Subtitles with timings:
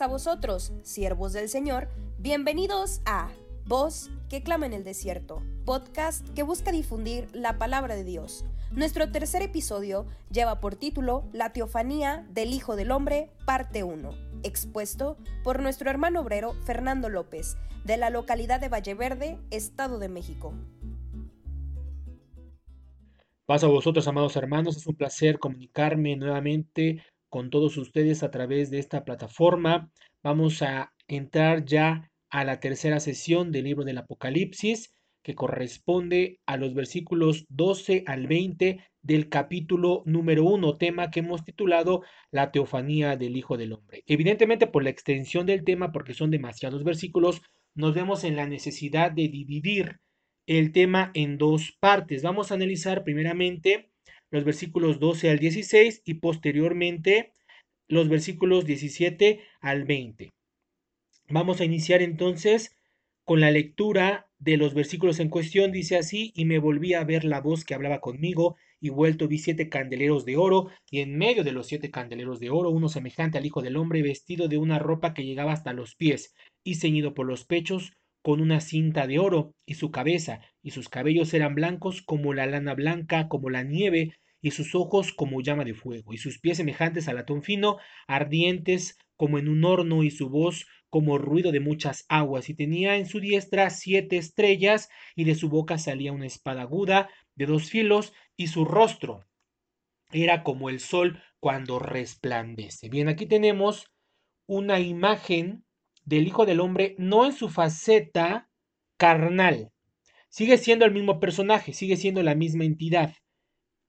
[0.00, 1.88] a vosotros, siervos del Señor.
[2.18, 3.30] Bienvenidos a
[3.64, 8.44] Voz que clama en el desierto, podcast que busca difundir la palabra de Dios.
[8.72, 14.10] Nuestro tercer episodio lleva por título La teofanía del Hijo del Hombre, parte 1,
[14.42, 20.52] expuesto por nuestro hermano obrero Fernando López, de la localidad de Valleverde, Estado de México.
[23.46, 28.70] Paz a vosotros, amados hermanos, es un placer comunicarme nuevamente con todos ustedes a través
[28.70, 29.90] de esta plataforma.
[30.22, 36.56] Vamos a entrar ya a la tercera sesión del libro del Apocalipsis, que corresponde a
[36.56, 43.16] los versículos 12 al 20 del capítulo número 1, tema que hemos titulado La teofanía
[43.16, 44.02] del Hijo del Hombre.
[44.06, 47.42] Evidentemente, por la extensión del tema, porque son demasiados versículos,
[47.74, 50.00] nos vemos en la necesidad de dividir
[50.46, 52.22] el tema en dos partes.
[52.22, 53.90] Vamos a analizar primeramente
[54.36, 57.32] los versículos 12 al 16 y posteriormente
[57.88, 60.30] los versículos 17 al 20.
[61.30, 62.76] Vamos a iniciar entonces
[63.24, 65.72] con la lectura de los versículos en cuestión.
[65.72, 69.38] Dice así, y me volví a ver la voz que hablaba conmigo, y vuelto vi
[69.38, 73.38] siete candeleros de oro, y en medio de los siete candeleros de oro, uno semejante
[73.38, 77.14] al Hijo del Hombre, vestido de una ropa que llegaba hasta los pies, y ceñido
[77.14, 81.54] por los pechos con una cinta de oro, y su cabeza y sus cabellos eran
[81.54, 84.12] blancos como la lana blanca, como la nieve,
[84.46, 88.96] y sus ojos como llama de fuego, y sus pies semejantes a latón fino, ardientes
[89.16, 93.06] como en un horno, y su voz como ruido de muchas aguas, y tenía en
[93.06, 98.12] su diestra siete estrellas, y de su boca salía una espada aguda de dos filos,
[98.36, 99.26] y su rostro
[100.12, 102.88] era como el sol cuando resplandece.
[102.88, 103.90] Bien, aquí tenemos
[104.46, 105.64] una imagen
[106.04, 108.48] del Hijo del Hombre, no en su faceta
[108.96, 109.72] carnal.
[110.28, 113.12] Sigue siendo el mismo personaje, sigue siendo la misma entidad.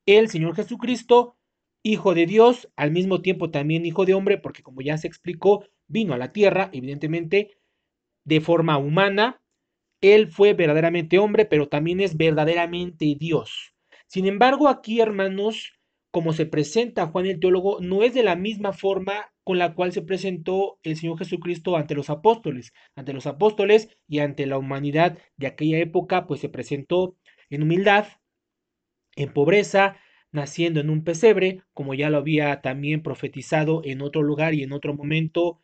[0.08, 1.36] El Señor Jesucristo,
[1.84, 5.66] Hijo de Dios, al mismo tiempo también Hijo de Hombre, porque como ya se explicó,
[5.88, 7.58] vino a la tierra, evidentemente,
[8.24, 9.42] de forma humana.
[10.02, 13.74] Él fue verdaderamente hombre, pero también es verdaderamente Dios.
[14.06, 15.74] Sin embargo, aquí, hermanos,
[16.10, 19.92] como se presenta Juan el teólogo, no es de la misma forma con la cual
[19.92, 22.72] se presentó el Señor Jesucristo ante los apóstoles.
[22.96, 27.18] Ante los apóstoles y ante la humanidad de aquella época, pues se presentó
[27.50, 28.08] en humildad,
[29.18, 29.98] en pobreza,
[30.32, 34.72] naciendo en un pesebre, como ya lo había también profetizado en otro lugar y en
[34.72, 35.60] otro momento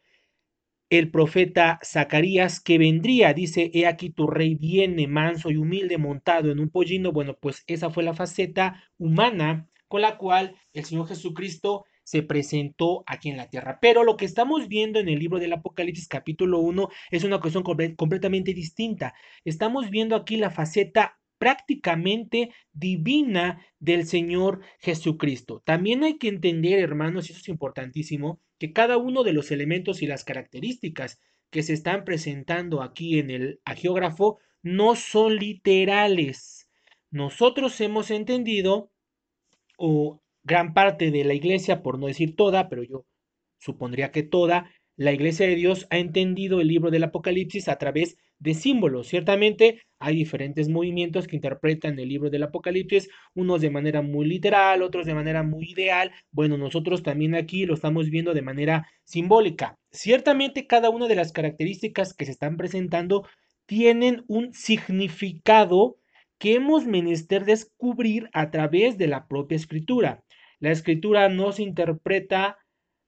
[0.89, 6.51] el profeta Zacarías, que vendría, dice, he aquí tu rey viene manso y humilde montado
[6.51, 7.11] en un pollino.
[7.11, 13.03] Bueno, pues esa fue la faceta humana con la cual el Señor Jesucristo se presentó
[13.07, 13.79] aquí en la tierra.
[13.81, 17.63] Pero lo que estamos viendo en el libro del Apocalipsis capítulo 1 es una cuestión
[17.63, 19.15] completamente distinta.
[19.45, 25.61] Estamos viendo aquí la faceta prácticamente divina del Señor Jesucristo.
[25.65, 30.01] También hay que entender, hermanos, y eso es importantísimo, que cada uno de los elementos
[30.01, 36.69] y las características que se están presentando aquí en el agiógrafo no son literales.
[37.11, 38.89] Nosotros hemos entendido,
[39.77, 43.05] o gran parte de la iglesia, por no decir toda, pero yo
[43.59, 48.15] supondría que toda, la iglesia de Dios ha entendido el libro del Apocalipsis a través
[48.43, 49.07] de símbolos.
[49.07, 54.83] Ciertamente hay diferentes movimientos que interpretan el libro del Apocalipsis, unos de manera muy literal,
[54.83, 56.11] otros de manera muy ideal.
[56.31, 59.79] Bueno, nosotros también aquí lo estamos viendo de manera simbólica.
[59.91, 63.25] Ciertamente cada una de las características que se están presentando
[63.65, 65.95] tienen un significado
[66.37, 70.21] que hemos menester descubrir a través de la propia escritura.
[70.59, 72.57] La escritura no se interpreta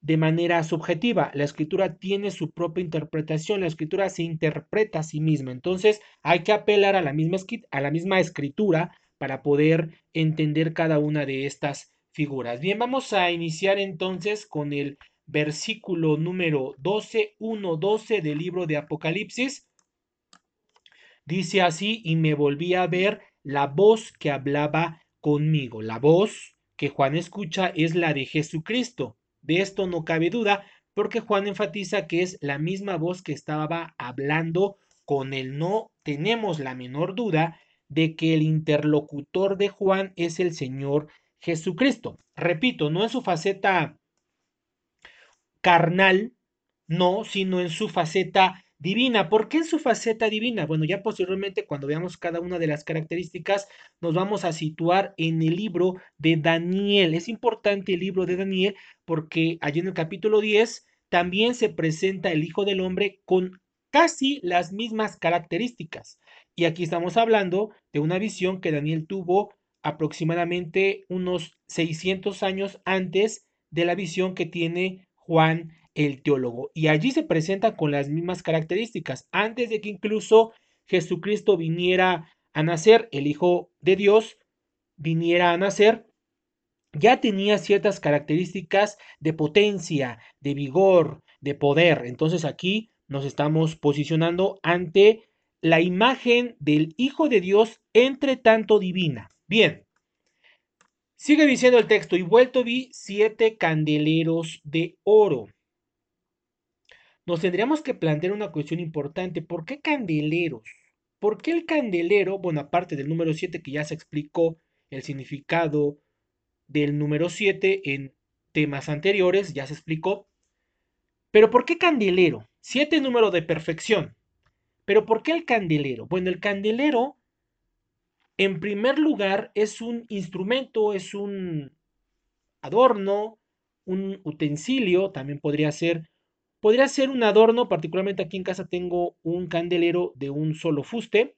[0.05, 5.19] de manera subjetiva, la escritura tiene su propia interpretación, la escritura se interpreta a sí
[5.19, 11.47] misma, entonces hay que apelar a la misma, escritura para poder entender cada una de
[11.47, 12.61] estas figuras.
[12.61, 18.77] Bien, vamos a iniciar entonces con el versículo número 12, 1, 12 del libro de
[18.77, 19.67] Apocalipsis.
[21.25, 26.89] Dice así, y me volví a ver la voz que hablaba conmigo, la voz que
[26.89, 29.17] Juan escucha es la de Jesucristo.
[29.45, 30.65] De esto no cabe duda,
[30.95, 35.57] porque Juan enfatiza que es la misma voz que estaba hablando con él.
[35.57, 41.07] No tenemos la menor duda de que el interlocutor de Juan es el Señor
[41.39, 42.17] Jesucristo.
[42.35, 43.99] Repito, no en su faceta
[45.61, 46.33] carnal,
[46.87, 49.29] no, sino en su faceta divina.
[49.29, 50.65] ¿Por qué en su faceta divina?
[50.65, 53.67] Bueno, ya posteriormente cuando veamos cada una de las características,
[54.01, 57.13] nos vamos a situar en el libro de Daniel.
[57.13, 58.75] Es importante el libro de Daniel
[59.05, 63.61] porque allí en el capítulo 10 también se presenta el Hijo del Hombre con
[63.91, 66.19] casi las mismas características.
[66.55, 73.45] Y aquí estamos hablando de una visión que Daniel tuvo aproximadamente unos 600 años antes
[73.69, 76.69] de la visión que tiene Juan el teólogo.
[76.73, 79.27] Y allí se presenta con las mismas características.
[79.31, 80.53] Antes de que incluso
[80.85, 84.37] Jesucristo viniera a nacer, el Hijo de Dios
[84.97, 86.05] viniera a nacer,
[86.93, 92.03] ya tenía ciertas características de potencia, de vigor, de poder.
[92.05, 95.23] Entonces aquí nos estamos posicionando ante
[95.61, 99.29] la imagen del Hijo de Dios entre tanto divina.
[99.47, 99.85] Bien,
[101.15, 105.47] sigue diciendo el texto, y vuelto vi siete candeleros de oro.
[107.25, 109.41] Nos tendríamos que plantear una cuestión importante.
[109.41, 110.63] ¿Por qué candeleros?
[111.19, 112.37] ¿Por qué el candelero?
[112.37, 114.59] Bueno, aparte del número 7 que ya se explicó
[114.91, 115.97] el significado
[116.67, 118.13] del número 7 en
[118.51, 120.27] temas anteriores, ya se explicó.
[121.31, 122.47] Pero ¿por qué candelero?
[122.61, 124.15] 7 número de perfección.
[124.85, 126.05] Pero ¿por qué el candelero?
[126.05, 127.17] Bueno, el candelero,
[128.37, 131.71] en primer lugar, es un instrumento, es un
[132.61, 133.39] adorno,
[133.85, 136.09] un utensilio, también podría ser,
[136.65, 141.35] podría ser un adorno, particularmente aquí en casa tengo un candelero de un solo fuste,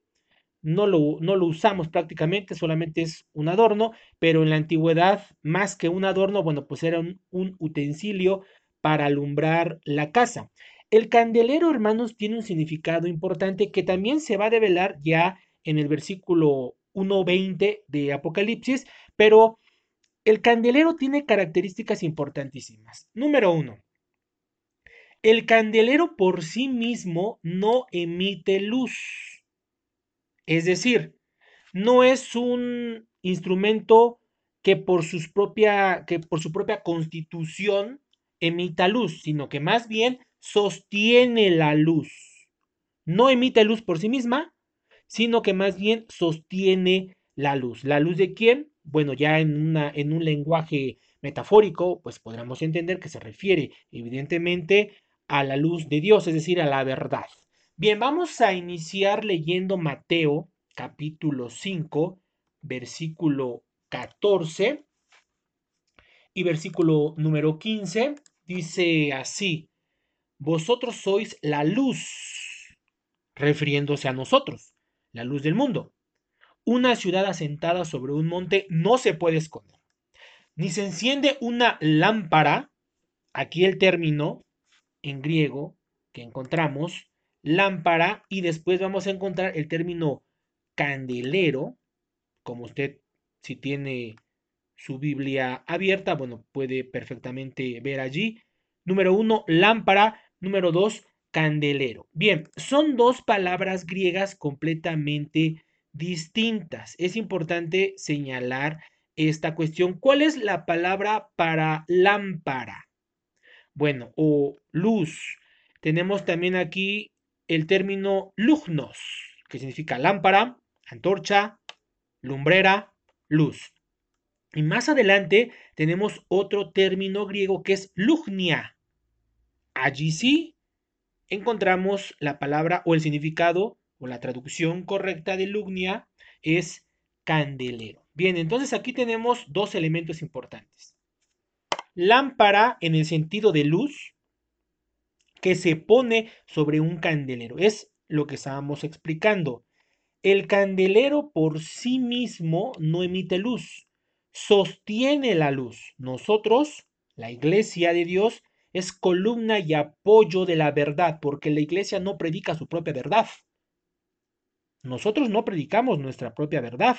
[0.61, 5.75] no lo, no lo usamos prácticamente, solamente es un adorno, pero en la antigüedad, más
[5.75, 8.43] que un adorno, bueno, pues era un, un utensilio
[8.79, 10.49] para alumbrar la casa.
[10.91, 15.77] El candelero, hermanos, tiene un significado importante que también se va a develar ya en
[15.77, 18.87] el versículo 1.20 de Apocalipsis,
[19.17, 19.59] pero
[20.23, 23.09] el candelero tiene características importantísimas.
[23.13, 23.79] Número uno,
[25.21, 29.43] el candelero por sí mismo no emite luz.
[30.45, 31.15] Es decir,
[31.73, 34.19] no es un instrumento
[34.63, 35.03] que por,
[35.33, 38.01] propia, que por su propia constitución
[38.39, 42.47] emita luz, sino que más bien sostiene la luz.
[43.05, 44.53] No emite luz por sí misma,
[45.07, 47.83] sino que más bien sostiene la luz.
[47.83, 48.71] ¿La luz de quién?
[48.83, 54.93] Bueno, ya en, una, en un lenguaje metafórico, pues podríamos entender que se refiere evidentemente
[55.27, 57.25] a la luz de Dios, es decir, a la verdad.
[57.75, 62.19] Bien, vamos a iniciar leyendo Mateo capítulo 5,
[62.61, 64.85] versículo 14
[66.33, 68.15] y versículo número 15.
[68.45, 69.69] Dice así,
[70.39, 72.77] vosotros sois la luz,
[73.35, 74.73] refiriéndose a nosotros,
[75.11, 75.93] la luz del mundo.
[76.63, 79.79] Una ciudad asentada sobre un monte no se puede esconder,
[80.55, 82.71] ni se enciende una lámpara,
[83.33, 84.46] aquí el término
[85.01, 85.77] en griego
[86.13, 87.11] que encontramos,
[87.43, 90.23] lámpara, y después vamos a encontrar el término
[90.75, 91.77] candelero,
[92.43, 93.01] como usted
[93.41, 94.15] si tiene
[94.75, 98.41] su Biblia abierta, bueno, puede perfectamente ver allí.
[98.85, 100.21] Número uno, lámpara.
[100.39, 102.07] Número dos, candelero.
[102.13, 106.95] Bien, son dos palabras griegas completamente distintas.
[106.99, 108.83] Es importante señalar
[109.15, 109.99] esta cuestión.
[109.99, 112.86] ¿Cuál es la palabra para lámpara?
[113.77, 115.37] Bueno, o luz.
[115.81, 117.11] Tenemos también aquí
[117.47, 118.97] el término lugnos,
[119.47, 120.57] que significa lámpara,
[120.87, 121.59] antorcha,
[122.21, 122.91] lumbrera,
[123.27, 123.73] luz.
[124.53, 128.77] Y más adelante tenemos otro término griego que es lugnia,
[129.75, 130.55] Allí sí
[131.27, 136.07] encontramos la palabra o el significado o la traducción correcta de lugnia
[136.41, 136.87] es
[137.25, 138.03] candelero.
[138.15, 140.96] Bien, entonces aquí tenemos dos elementos importantes.
[141.99, 144.13] Lámpara en el sentido de luz
[145.41, 147.57] que se pone sobre un candelero.
[147.57, 149.65] Es lo que estábamos explicando.
[150.21, 153.87] El candelero por sí mismo no emite luz,
[154.31, 155.95] sostiene la luz.
[155.97, 161.99] Nosotros, la iglesia de Dios, es columna y apoyo de la verdad, porque la iglesia
[161.99, 163.27] no predica su propia verdad.
[164.83, 166.97] Nosotros no predicamos nuestra propia verdad,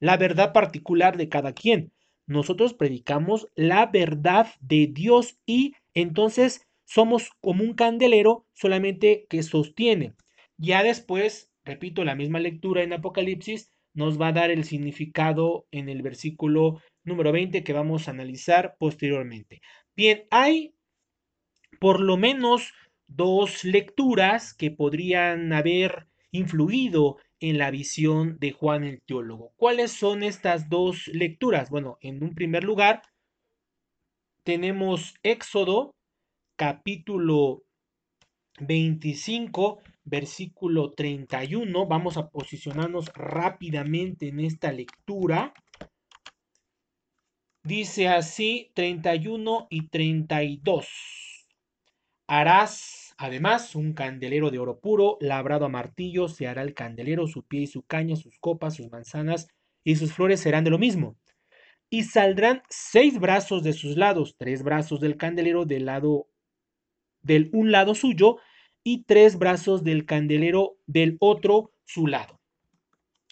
[0.00, 1.94] la verdad particular de cada quien.
[2.28, 10.12] Nosotros predicamos la verdad de Dios y entonces somos como un candelero solamente que sostiene.
[10.58, 15.88] Ya después, repito, la misma lectura en Apocalipsis nos va a dar el significado en
[15.88, 19.62] el versículo número 20 que vamos a analizar posteriormente.
[19.96, 20.74] Bien, hay
[21.80, 22.74] por lo menos
[23.06, 29.52] dos lecturas que podrían haber influido en la visión de Juan el teólogo.
[29.56, 31.70] ¿Cuáles son estas dos lecturas?
[31.70, 33.02] Bueno, en un primer lugar,
[34.44, 35.94] tenemos Éxodo
[36.56, 37.64] capítulo
[38.60, 41.86] 25, versículo 31.
[41.86, 45.54] Vamos a posicionarnos rápidamente en esta lectura.
[47.62, 50.88] Dice así 31 y 32.
[52.26, 57.42] Harás además un candelero de oro puro, labrado a martillo, se hará el candelero, su
[57.42, 59.48] pie y su caña, sus copas, sus manzanas
[59.84, 61.16] y sus flores serán de lo mismo.
[61.90, 66.28] Y saldrán seis brazos de sus lados, tres brazos del candelero del lado
[67.20, 68.36] del un lado suyo
[68.84, 72.40] y tres brazos del candelero del otro su lado.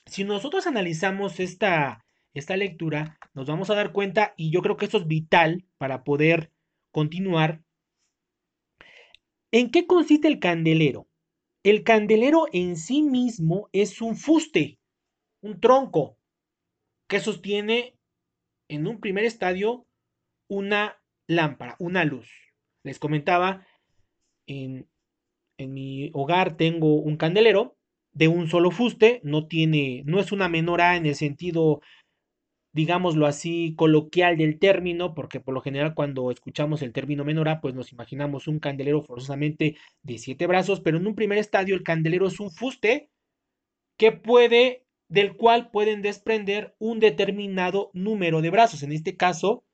[0.07, 4.87] Si nosotros analizamos esta, esta lectura, nos vamos a dar cuenta, y yo creo que
[4.87, 6.51] esto es vital para poder
[6.91, 7.63] continuar,
[9.53, 11.07] ¿en qué consiste el candelero?
[11.65, 14.79] El candelero en sí mismo es un fuste,
[15.43, 16.17] un tronco,
[17.09, 17.97] que sostiene
[18.69, 19.87] en un primer estadio
[20.49, 22.31] una lámpara, una luz.
[22.85, 23.67] Les comentaba,
[24.47, 24.89] en,
[25.59, 27.77] en mi hogar tengo un candelero
[28.13, 31.81] de un solo fuste, no tiene, no es una menora en el sentido,
[32.77, 37.75] digámoslo así, coloquial del término, porque por lo general cuando escuchamos el término menora, pues
[37.75, 42.27] nos imaginamos un candelero forzosamente de siete brazos, pero en un primer estadio el candelero
[42.27, 43.09] es un fuste
[43.97, 48.83] que puede, del cual pueden desprender un determinado número de brazos.
[48.83, 49.65] En este caso,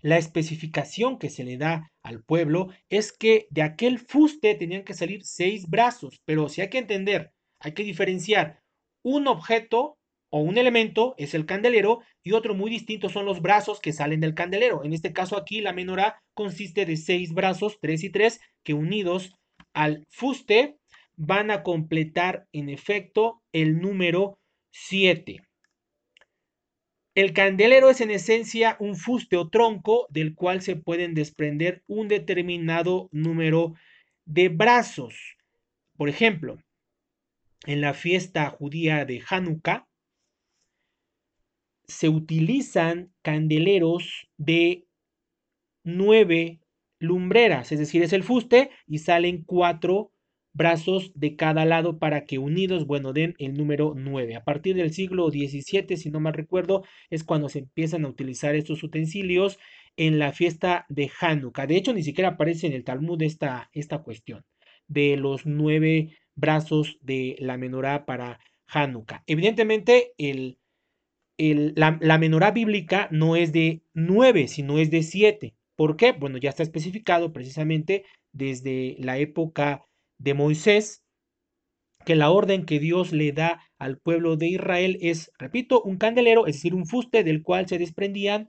[0.00, 4.94] la especificación que se le da al pueblo es que de aquel fuste tenían que
[4.94, 8.62] salir seis brazos, pero si hay que entender, hay que diferenciar
[9.02, 9.98] un objeto
[10.36, 14.18] o un elemento es el candelero y otro muy distinto son los brazos que salen
[14.18, 14.82] del candelero.
[14.82, 19.32] En este caso aquí la menorá consiste de seis brazos, tres y tres, que unidos
[19.74, 20.76] al fuste
[21.14, 24.36] van a completar en efecto el número
[24.72, 25.42] siete.
[27.14, 32.08] El candelero es en esencia un fuste o tronco del cual se pueden desprender un
[32.08, 33.74] determinado número
[34.24, 35.14] de brazos.
[35.96, 36.58] Por ejemplo,
[37.66, 39.86] en la fiesta judía de Hanukkah
[41.86, 44.86] se utilizan candeleros de
[45.84, 46.60] nueve
[46.98, 50.10] lumbreras, es decir, es el fuste y salen cuatro
[50.54, 54.36] brazos de cada lado para que unidos, bueno, den el número 9.
[54.36, 58.54] A partir del siglo XVII, si no mal recuerdo, es cuando se empiezan a utilizar
[58.54, 59.58] estos utensilios
[59.96, 61.66] en la fiesta de Hanukkah.
[61.66, 64.44] De hecho, ni siquiera aparece en el Talmud esta, esta cuestión
[64.86, 68.38] de los nueve brazos de la menorá para
[68.68, 69.24] Hanukkah.
[69.26, 70.58] Evidentemente, el,
[71.38, 75.54] la, la menorá bíblica no es de nueve, sino es de siete.
[75.76, 76.12] ¿Por qué?
[76.12, 79.84] Bueno, ya está especificado precisamente desde la época
[80.18, 81.02] de Moisés,
[82.04, 86.46] que la orden que Dios le da al pueblo de Israel es, repito, un candelero,
[86.46, 88.48] es decir, un fuste del cual se desprendían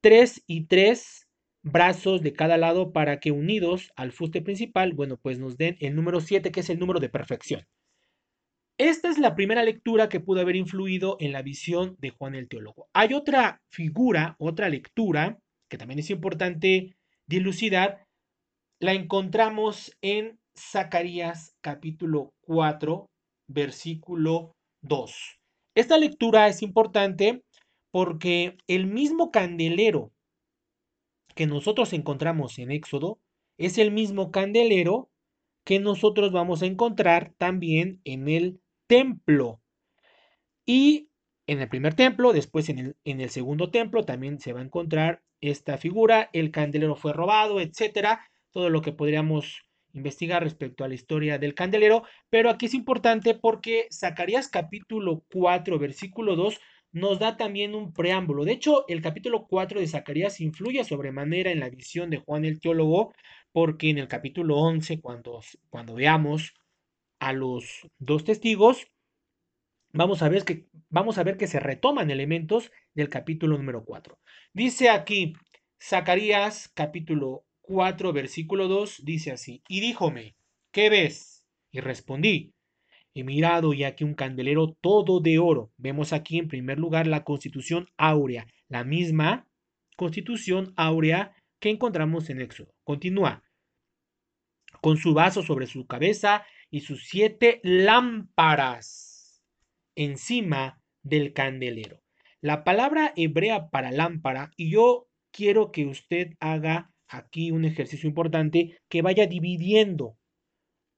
[0.00, 1.28] tres y tres
[1.62, 5.94] brazos de cada lado para que unidos al fuste principal, bueno, pues nos den el
[5.94, 7.66] número siete, que es el número de perfección.
[8.84, 12.48] Esta es la primera lectura que pudo haber influido en la visión de Juan el
[12.48, 12.88] Teólogo.
[12.92, 15.38] Hay otra figura, otra lectura,
[15.70, 16.96] que también es importante
[17.28, 18.08] dilucidar,
[18.80, 23.08] la encontramos en Zacarías capítulo 4,
[23.46, 25.38] versículo 2.
[25.76, 27.44] Esta lectura es importante
[27.92, 30.10] porque el mismo candelero
[31.36, 33.20] que nosotros encontramos en Éxodo
[33.58, 35.08] es el mismo candelero
[35.64, 38.61] que nosotros vamos a encontrar también en el
[38.92, 39.62] templo.
[40.66, 41.08] Y
[41.46, 44.64] en el primer templo, después en el, en el segundo templo también se va a
[44.64, 48.20] encontrar esta figura, el candelero fue robado, etcétera,
[48.50, 49.62] todo lo que podríamos
[49.94, 55.78] investigar respecto a la historia del candelero, pero aquí es importante porque Zacarías capítulo 4,
[55.78, 56.60] versículo 2
[56.92, 58.44] nos da también un preámbulo.
[58.44, 62.60] De hecho, el capítulo 4 de Zacarías influye sobremanera en la visión de Juan el
[62.60, 63.14] teólogo,
[63.52, 66.52] porque en el capítulo 11, cuando, cuando veamos
[67.22, 68.88] a los dos testigos,
[69.92, 74.18] vamos a, ver que, vamos a ver que se retoman elementos del capítulo número 4.
[74.52, 75.34] Dice aquí
[75.80, 80.34] Zacarías capítulo 4, versículo 2, dice así, y díjome,
[80.72, 81.46] ¿qué ves?
[81.70, 82.54] Y respondí,
[83.14, 85.70] he mirado y aquí un candelero todo de oro.
[85.76, 89.46] Vemos aquí en primer lugar la constitución áurea, la misma
[89.96, 92.74] constitución áurea que encontramos en Éxodo.
[92.82, 93.44] Continúa,
[94.80, 99.42] con su vaso sobre su cabeza y sus siete lámparas
[99.94, 102.00] encima del candelero.
[102.40, 108.78] La palabra hebrea para lámpara, y yo quiero que usted haga aquí un ejercicio importante
[108.88, 110.16] que vaya dividiendo.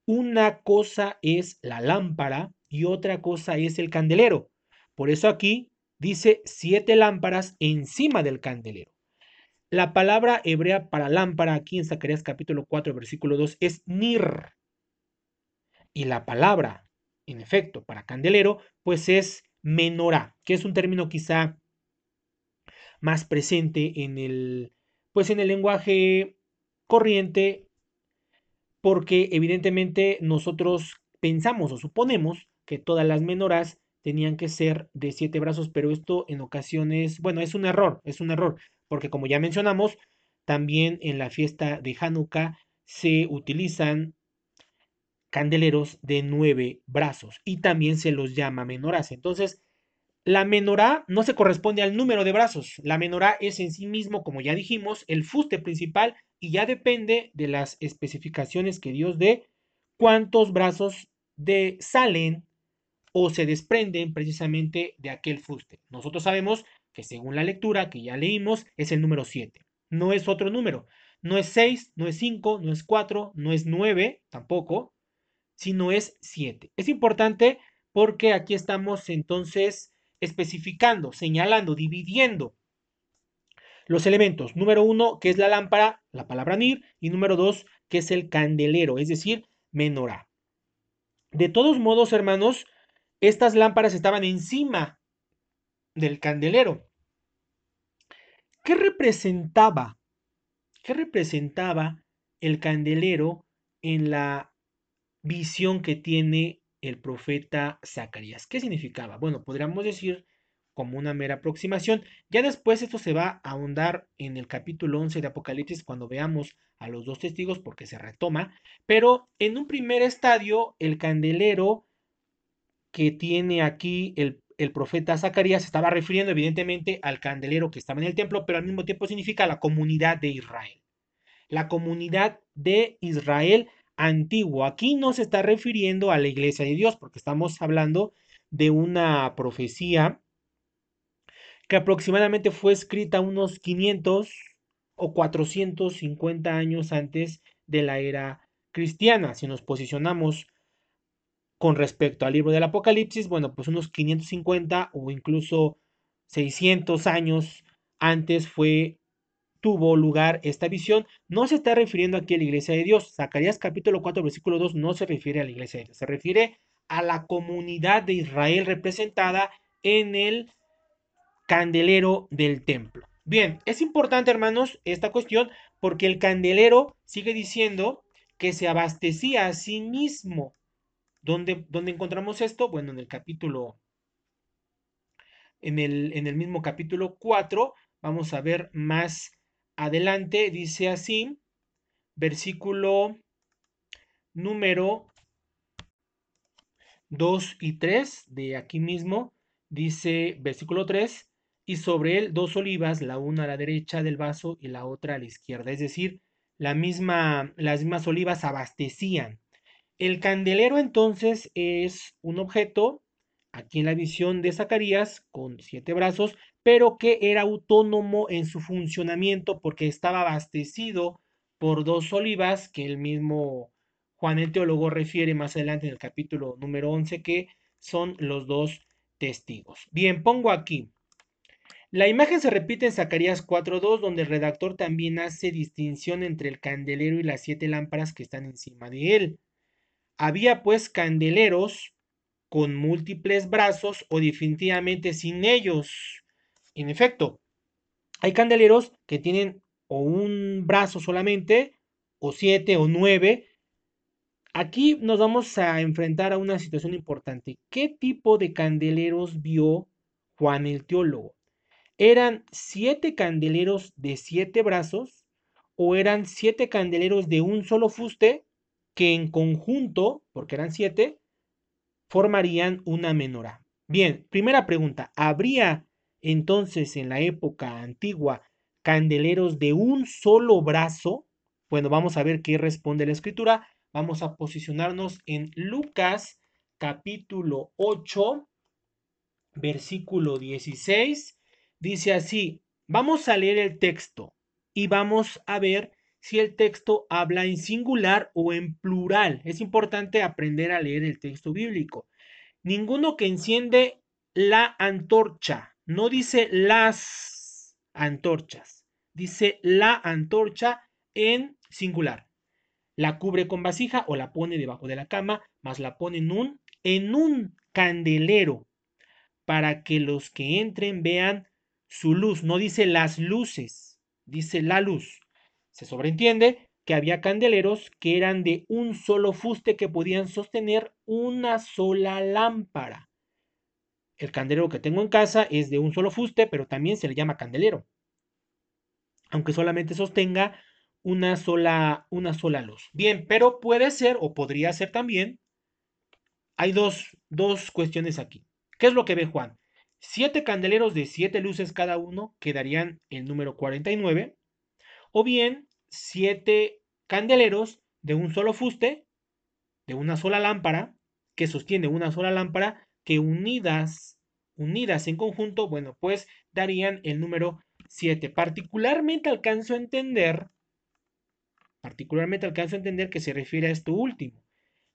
[0.06, 4.48] Una cosa es la lámpara y otra cosa es el candelero.
[4.94, 8.92] Por eso aquí dice siete lámparas encima del candelero.
[9.70, 14.54] La palabra hebrea para lámpara aquí en Zacarías capítulo 4 versículo 2 es nir.
[15.94, 16.86] Y la palabra,
[17.26, 21.56] en efecto, para candelero, pues es menorá, que es un término quizá
[23.00, 24.72] más presente en el
[25.12, 26.36] pues en el lenguaje
[26.88, 27.68] corriente,
[28.80, 35.38] porque evidentemente nosotros pensamos o suponemos que todas las menoras tenían que ser de siete
[35.40, 38.56] brazos, pero esto en ocasiones, bueno, es un error, es un error,
[38.88, 39.96] porque como ya mencionamos,
[40.44, 44.14] también en la fiesta de Hanukkah se utilizan
[45.34, 49.10] candeleros de nueve brazos y también se los llama menorás.
[49.10, 49.60] Entonces,
[50.24, 52.80] la menorá no se corresponde al número de brazos.
[52.84, 57.32] La menorá es en sí mismo, como ya dijimos, el fuste principal y ya depende
[57.34, 59.48] de las especificaciones que Dios dé
[59.98, 62.46] cuántos brazos de salen
[63.12, 65.80] o se desprenden precisamente de aquel fuste.
[65.88, 69.62] Nosotros sabemos que según la lectura que ya leímos es el número 7.
[69.90, 70.86] No es otro número.
[71.22, 74.93] No es 6, no es 5, no es 4, no es 9 tampoco,
[75.54, 76.72] sino es 7.
[76.76, 77.58] Es importante
[77.92, 82.54] porque aquí estamos entonces especificando, señalando, dividiendo
[83.86, 84.56] los elementos.
[84.56, 88.28] Número uno, que es la lámpara, la palabra nir, y número dos, que es el
[88.28, 90.28] candelero, es decir, menorá.
[91.30, 92.66] De todos modos, hermanos,
[93.20, 94.98] estas lámparas estaban encima
[95.94, 96.88] del candelero.
[98.62, 99.98] ¿Qué representaba?
[100.82, 102.02] ¿Qué representaba
[102.40, 103.46] el candelero
[103.82, 104.53] en la
[105.24, 108.46] visión que tiene el profeta Zacarías?
[108.46, 109.16] ¿Qué significaba?
[109.16, 110.26] Bueno, podríamos decir
[110.74, 112.04] como una mera aproximación.
[112.28, 116.56] Ya después esto se va a ahondar en el capítulo 11 de Apocalipsis cuando veamos
[116.78, 121.86] a los dos testigos porque se retoma, pero en un primer estadio el candelero
[122.92, 124.40] que tiene aquí el,
[124.72, 128.84] profeta Zacarías estaba refiriendo evidentemente al candelero que estaba en el templo, pero al mismo
[128.84, 130.80] tiempo significa la comunidad de Israel.
[131.48, 134.64] La comunidad de Israel antiguo.
[134.64, 138.12] Aquí no se está refiriendo a la iglesia de Dios, porque estamos hablando
[138.50, 140.20] de una profecía
[141.68, 144.30] que aproximadamente fue escrita unos 500
[144.96, 148.40] o 450 años antes de la era
[148.72, 149.34] cristiana.
[149.34, 150.46] Si nos posicionamos
[151.58, 155.78] con respecto al libro del Apocalipsis, bueno, pues unos 550 o incluso
[156.26, 157.64] 600 años
[157.98, 158.98] antes fue
[159.64, 163.14] tuvo lugar esta visión, no se está refiriendo aquí a la iglesia de Dios.
[163.14, 166.60] Zacarías capítulo 4, versículo 2 no se refiere a la iglesia de Dios, se refiere
[166.86, 169.50] a la comunidad de Israel representada
[169.82, 170.52] en el
[171.48, 173.06] candelero del templo.
[173.24, 175.48] Bien, es importante, hermanos, esta cuestión
[175.80, 178.04] porque el candelero sigue diciendo
[178.36, 180.54] que se abastecía a sí mismo.
[181.22, 182.68] ¿Dónde, encontramos esto?
[182.68, 183.78] Bueno, en el capítulo,
[185.62, 187.72] en el, en el mismo capítulo 4,
[188.02, 189.32] vamos a ver más
[189.76, 191.38] adelante, dice así,
[192.16, 193.18] versículo
[194.32, 195.06] número
[197.10, 199.32] 2 y 3 de aquí mismo,
[199.68, 201.30] dice versículo 3,
[201.66, 205.14] y sobre él dos olivas, la una a la derecha del vaso y la otra
[205.14, 205.70] a la izquierda.
[205.70, 206.20] Es decir,
[206.58, 209.40] la misma, las mismas olivas abastecían.
[209.98, 213.02] El candelero entonces es un objeto,
[213.54, 218.60] aquí en la visión de Zacarías, con siete brazos, pero que era autónomo en su
[218.60, 221.20] funcionamiento porque estaba abastecido
[221.58, 223.72] por dos olivas que el mismo
[224.16, 228.80] Juan el teólogo refiere más adelante en el capítulo número 11 que son los dos
[229.18, 229.86] testigos.
[229.90, 230.90] Bien, pongo aquí
[231.94, 236.58] la imagen se repite en Zacarías 4.2, donde el redactor también hace distinción entre el
[236.58, 239.38] candelero y las siete lámparas que están encima de él.
[240.18, 241.94] Había pues candeleros
[242.54, 246.22] con múltiples brazos o definitivamente sin ellos.
[246.76, 247.40] En efecto,
[248.20, 251.74] hay candeleros que tienen o un brazo solamente,
[252.20, 253.48] o siete o nueve.
[254.52, 257.58] Aquí nos vamos a enfrentar a una situación importante.
[257.70, 259.88] ¿Qué tipo de candeleros vio
[260.36, 261.34] Juan el teólogo?
[261.98, 265.26] ¿Eran siete candeleros de siete brazos
[265.74, 268.44] o eran siete candeleros de un solo fuste
[268.94, 271.18] que en conjunto, porque eran siete,
[272.14, 273.60] formarían una menorá?
[273.88, 275.84] Bien, primera pregunta, ¿habría
[276.22, 278.42] entonces en la época antigua
[278.84, 281.26] candeleros de un solo brazo?
[281.68, 283.66] Bueno, vamos a ver qué responde la escritura.
[283.92, 286.38] Vamos a posicionarnos en Lucas
[286.78, 288.48] capítulo 8,
[289.56, 291.36] versículo 16
[291.80, 294.36] Dice así, vamos a leer el texto
[294.72, 295.90] y vamos a ver
[296.24, 299.42] si el texto habla en singular o en plural.
[299.44, 302.06] Es importante aprender a leer el texto bíblico.
[302.62, 304.00] Ninguno que enciende
[304.32, 310.80] la antorcha, no dice las antorchas, dice la antorcha
[311.12, 312.26] en singular.
[312.96, 316.32] La cubre con vasija o la pone debajo de la cama, más la pone en
[316.32, 318.66] un, en un candelero
[319.44, 321.48] para que los que entren vean
[321.86, 325.20] su luz, no dice las luces, dice la luz.
[325.74, 331.58] Se sobreentiende que había candeleros que eran de un solo fuste que podían sostener una
[331.58, 333.10] sola lámpara.
[334.16, 337.14] El candelero que tengo en casa es de un solo fuste, pero también se le
[337.16, 337.86] llama candelero.
[339.30, 340.60] aunque solamente sostenga
[341.02, 342.88] una sola, una sola luz.
[342.92, 345.40] Bien, pero puede ser o podría ser también,
[346.56, 348.44] hay dos, dos cuestiones aquí.
[348.78, 349.58] ¿Qué es lo que ve Juan?
[349.98, 354.36] Siete candeleros de siete luces cada uno quedarían el número 49,
[355.16, 359.06] o bien siete candeleros de un solo fuste,
[359.86, 360.96] de una sola lámpara,
[361.36, 364.18] que sostiene una sola lámpara, que unidas,
[364.56, 368.28] unidas en conjunto, bueno, pues darían el número 7.
[368.28, 370.48] Particularmente alcanzo a entender,
[371.80, 374.42] particularmente alcanzo a entender que se refiere a esto último.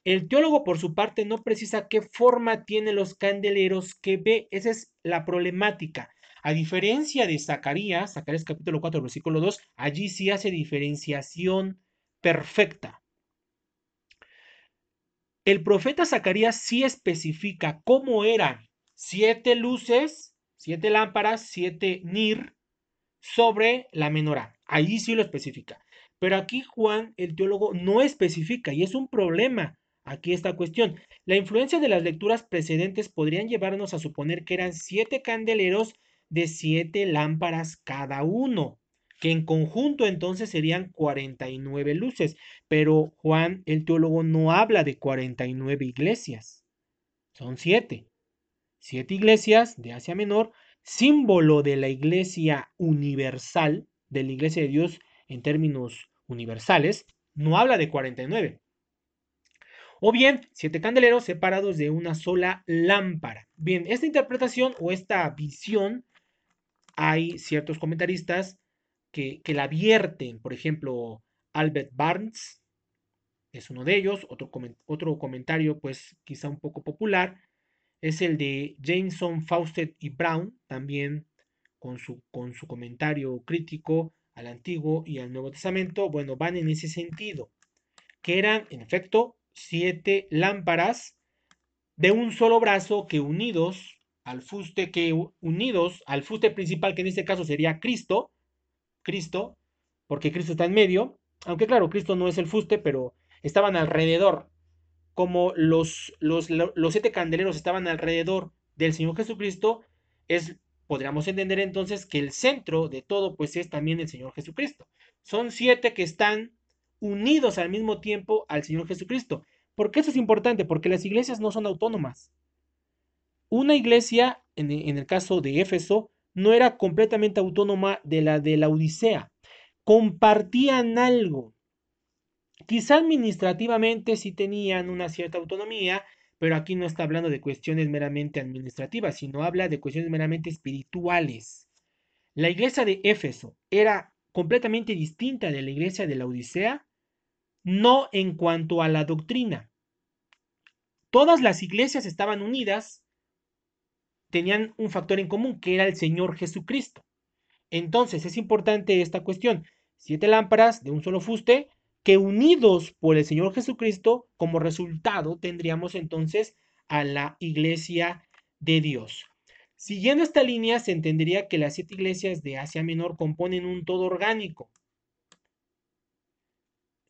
[0.03, 4.49] El teólogo, por su parte, no precisa qué forma tienen los candeleros que ve.
[4.51, 6.09] Esa es la problemática.
[6.41, 11.81] A diferencia de Zacarías, Zacarías capítulo 4, versículo 2, allí sí hace diferenciación
[12.21, 13.01] perfecta.
[15.45, 22.53] El profeta Zacarías sí especifica cómo eran siete luces, siete lámparas, siete nir
[23.21, 24.53] sobre la menorá.
[24.65, 25.83] Allí sí lo especifica.
[26.19, 30.99] Pero aquí Juan, el teólogo, no especifica y es un problema aquí esta cuestión.
[31.25, 35.93] La influencia de las lecturas precedentes podrían llevarnos a suponer que eran siete candeleros
[36.29, 38.79] de siete lámparas cada uno,
[39.19, 42.37] que en conjunto entonces serían 49 luces.
[42.67, 46.65] Pero Juan, el teólogo, no habla de 49 iglesias.
[47.33, 48.07] Son siete.
[48.79, 50.51] Siete iglesias de Asia Menor,
[50.83, 57.77] símbolo de la iglesia universal, de la iglesia de Dios en términos universales, no habla
[57.77, 58.59] de 49.
[60.01, 63.49] O bien, siete candeleros separados de una sola lámpara.
[63.55, 66.05] Bien, esta interpretación o esta visión,
[67.01, 68.59] hay ciertos comentaristas
[69.13, 70.39] que, la vierten.
[70.39, 72.61] Por ejemplo, Albert Barnes
[73.53, 74.27] es uno de ellos.
[74.29, 74.51] Otro,
[74.85, 77.39] otro comentario, pues quizá un poco popular,
[78.01, 81.25] es el de Jameson, Fawcett y Brown, también
[81.79, 86.09] con su, con su comentario crítico al Antiguo y al Nuevo Testamento.
[86.09, 87.49] Bueno, van en ese sentido,
[88.21, 91.15] que eran, en efecto, siete lámparas
[91.95, 93.98] de un solo brazo que unidos
[94.29, 95.11] al fuste que
[95.41, 98.29] unidos al fuste principal que en este caso sería Cristo,
[99.01, 99.57] Cristo,
[100.05, 104.47] porque Cristo está en medio, aunque claro, Cristo no es el fuste, pero estaban alrededor,
[105.15, 109.81] como los, los, los siete candeleros estaban alrededor del Señor Jesucristo,
[110.27, 114.87] es, podríamos entender entonces que el centro de todo pues es también el Señor Jesucristo.
[115.23, 116.51] Son siete que están
[116.99, 119.43] unidos al mismo tiempo al Señor Jesucristo.
[119.73, 120.65] ¿Por qué eso es importante?
[120.65, 122.31] Porque las iglesias no son autónomas.
[123.49, 128.69] Una iglesia, en, el caso de Éfeso, no era completamente autónoma de la de la
[128.69, 129.31] Odisea.
[129.83, 131.55] Compartían algo.
[132.67, 136.03] Quizá administrativamente sí tenían una cierta autonomía,
[136.37, 141.67] pero aquí no está hablando de cuestiones meramente administrativas, sino habla de cuestiones meramente espirituales.
[142.35, 146.85] La iglesia de Éfeso era completamente distinta de la iglesia de la Odisea
[147.63, 149.69] no en cuanto a la doctrina.
[151.09, 153.03] Todas las iglesias estaban unidas,
[154.29, 157.05] tenían un factor en común, que era el Señor Jesucristo.
[157.71, 159.65] Entonces es importante esta cuestión.
[159.97, 161.69] Siete lámparas de un solo fuste,
[162.03, 166.55] que unidos por el Señor Jesucristo, como resultado tendríamos entonces
[166.87, 168.23] a la iglesia
[168.59, 169.25] de Dios.
[169.75, 174.05] Siguiendo esta línea, se entendería que las siete iglesias de Asia Menor componen un todo
[174.05, 174.71] orgánico,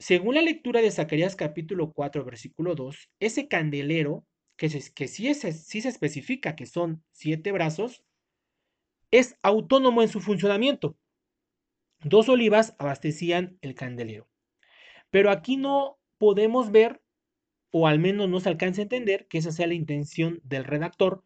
[0.01, 4.25] según la lectura de Zacarías capítulo 4, versículo 2, ese candelero,
[4.59, 8.03] que, sí se especifica que son siete brazos,
[9.09, 10.97] es autónomo en su funcionamiento.
[12.03, 14.27] Dos olivas abastecían el candelero.
[15.11, 17.01] Pero aquí no podemos ver,
[17.71, 21.23] o al menos no se alcanza a entender, que esa sea la intención del redactor,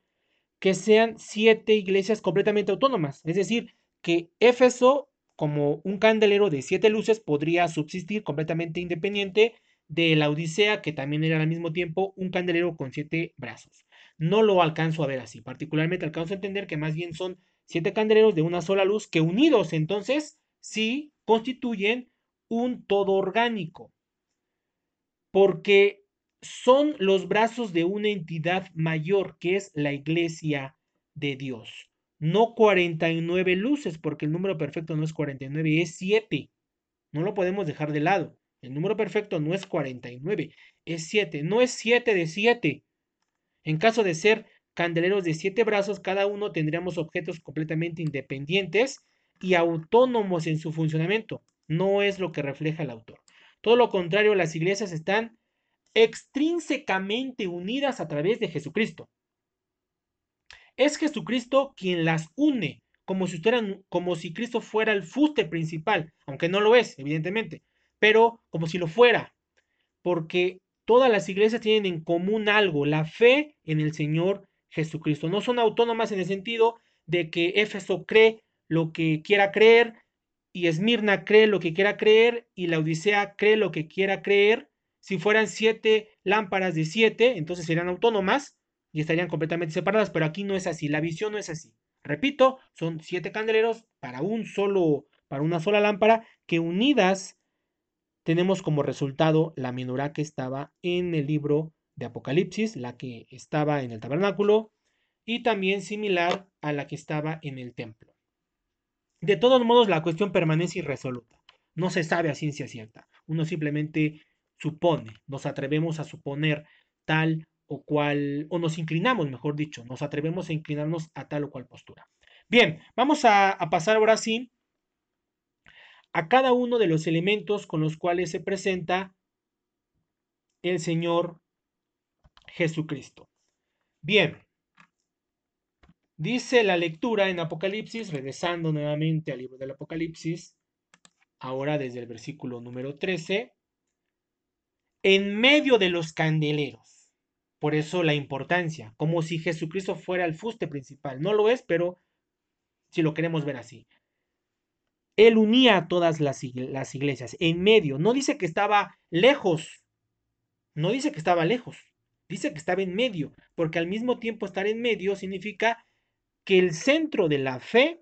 [0.60, 3.22] que sean siete iglesias completamente autónomas.
[3.26, 9.56] Es decir, que Éfeso como un candelero de siete luces podría subsistir completamente independiente
[9.88, 13.86] de la Odisea, que también era al mismo tiempo un candelero con siete brazos.
[14.17, 17.93] No lo alcanzo a ver así, particularmente alcanzo a entender que más bien son siete
[17.93, 22.12] candeleros de una sola luz que unidos entonces sí constituyen
[22.50, 23.91] un todo orgánico,
[25.32, 26.06] porque
[26.41, 30.78] son los brazos de una entidad mayor que es la iglesia
[31.15, 31.89] de Dios
[32.24, 36.50] no 49 luces, porque el número perfecto no es 49, es 7.
[37.12, 38.38] No lo podemos dejar de lado.
[38.63, 41.43] El número perfecto no es 49, es 7.
[41.43, 42.84] No es 7 de 7.
[43.65, 48.99] En caso de ser candeleros de 7 brazos, cada uno tendríamos objetos completamente independientes
[49.41, 51.43] y autónomos en su funcionamiento.
[51.67, 53.19] No es lo que refleja el autor.
[53.60, 55.38] Todo lo contrario, las iglesias están
[55.93, 59.10] extrínsecamente unidas a través de Jesucristo.
[60.78, 63.41] Es Jesucristo quien las une como si,
[63.89, 67.62] como si Cristo fuera el fuste principal, aunque no lo es, evidentemente,
[68.04, 69.34] pero como si lo fuera,
[70.02, 75.30] porque todas las iglesias tienen en común algo, la fe en el Señor Jesucristo.
[75.30, 79.94] No son autónomas en el sentido de que Éfeso cree lo que quiera creer
[80.52, 84.70] y Esmirna cree lo que quiera creer y la Odisea cree lo que quiera creer.
[85.00, 88.58] Si fueran siete lámparas de siete, entonces serían autónomas
[88.92, 91.74] y estarían completamente separadas, pero aquí no es así, la visión no es así.
[92.04, 97.39] Repito, son siete candeleros para un solo, para una sola lámpara que unidas
[98.24, 103.84] tenemos como resultado la menorá que estaba en el libro de Apocalipsis, la que estaba
[103.84, 104.72] en el tabernáculo
[105.26, 108.14] y también similar a la que estaba en el templo.
[109.22, 111.40] De todos modos, la cuestión permanece irresoluta.
[111.76, 113.08] No se sabe a ciencia cierta.
[113.26, 114.22] Uno simplemente
[114.58, 116.66] supone, nos atrevemos a suponer
[117.06, 121.50] tal o cual, o nos inclinamos, mejor dicho, nos atrevemos a inclinarnos a tal o
[121.50, 122.08] cual postura.
[122.50, 124.52] Bien, vamos a, pasar ahora sí
[126.13, 129.15] a cada uno de los elementos con los cuales se presenta
[130.62, 131.39] el Señor
[132.47, 133.30] Jesucristo.
[134.02, 134.38] Bien,
[136.15, 140.56] dice la lectura en Apocalipsis, regresando nuevamente al libro del Apocalipsis,
[141.39, 143.54] ahora desde el versículo número 13,
[145.04, 146.93] en medio de los candeleros
[147.63, 151.21] por eso la importancia, como si Jesucristo fuera el fuste principal.
[151.21, 152.02] No lo es, pero
[152.91, 153.88] si lo queremos ver así.
[155.15, 157.99] Él unía a todas las, iglesias en medio.
[157.99, 159.84] No dice que estaba lejos.
[160.76, 161.78] No dice que estaba lejos.
[162.30, 163.34] Dice que estaba en medio.
[163.56, 165.86] Porque al mismo tiempo estar en medio significa
[166.45, 168.02] que el centro de la fe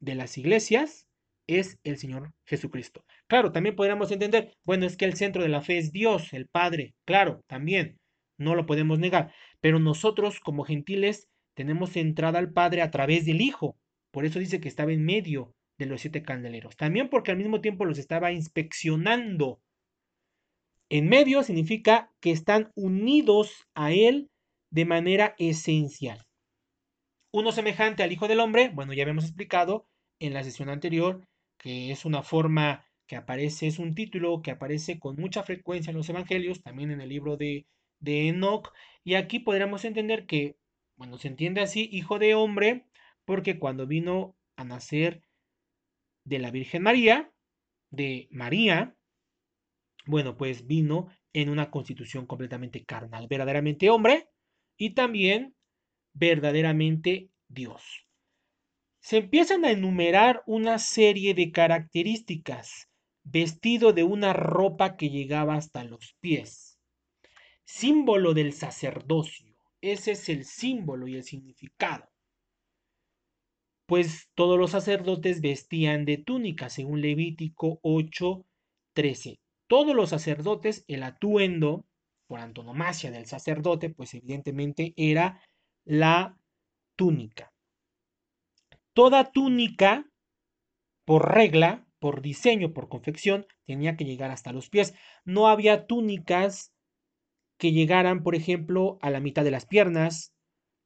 [0.00, 1.06] de las iglesias
[1.48, 3.04] es el Señor Jesucristo.
[3.26, 6.46] Claro, también podríamos entender, bueno, es que el centro de la fe es Dios, el
[6.46, 6.94] Padre.
[7.04, 7.98] Claro, también
[8.38, 9.32] no lo podemos negar.
[9.60, 13.76] Pero nosotros como gentiles tenemos entrada al Padre a través del Hijo.
[14.12, 16.76] Por eso dice que estaba en medio de los siete candeleros.
[16.76, 19.60] También porque al mismo tiempo los estaba inspeccionando.
[20.90, 24.30] En medio significa que están unidos a Él
[24.70, 26.26] de manera esencial.
[27.32, 29.86] Uno semejante al Hijo del Hombre, bueno, ya habíamos explicado
[30.18, 31.26] en la sesión anterior
[31.58, 35.96] que es una forma que aparece, es un título que aparece con mucha frecuencia en
[35.96, 37.66] los evangelios, también en el libro de
[38.00, 38.72] de Enoch.
[39.04, 40.56] Y aquí podríamos entender que,
[40.96, 42.86] bueno, se entiende así, hijo de hombre,
[43.24, 45.22] porque cuando vino a nacer
[46.28, 47.32] de la Virgen María,
[47.90, 48.96] de María,
[50.06, 54.28] bueno, pues vino en una constitución completamente carnal, verdaderamente hombre
[54.76, 55.54] y también
[56.14, 57.82] verdaderamente Dios.
[59.00, 62.88] Se empiezan a enumerar una serie de características,
[63.22, 66.68] vestido de una ropa que llegaba hasta los pies
[67.68, 69.54] símbolo del sacerdocio.
[69.82, 72.08] Ese es el símbolo y el significado.
[73.88, 78.44] Pues todos los sacerdotes vestían de túnica, según Levítico 8,
[78.92, 79.40] 13.
[79.66, 81.86] Todos los sacerdotes, el atuendo
[82.26, 85.40] por antonomasia del sacerdote, pues evidentemente era
[85.86, 86.38] la
[86.96, 87.50] túnica.
[88.92, 90.04] Toda túnica,
[91.06, 94.92] por regla, por diseño, por confección, tenía que llegar hasta los pies.
[95.24, 96.74] No había túnicas
[97.58, 100.34] que llegaran, por ejemplo, a la mitad de las piernas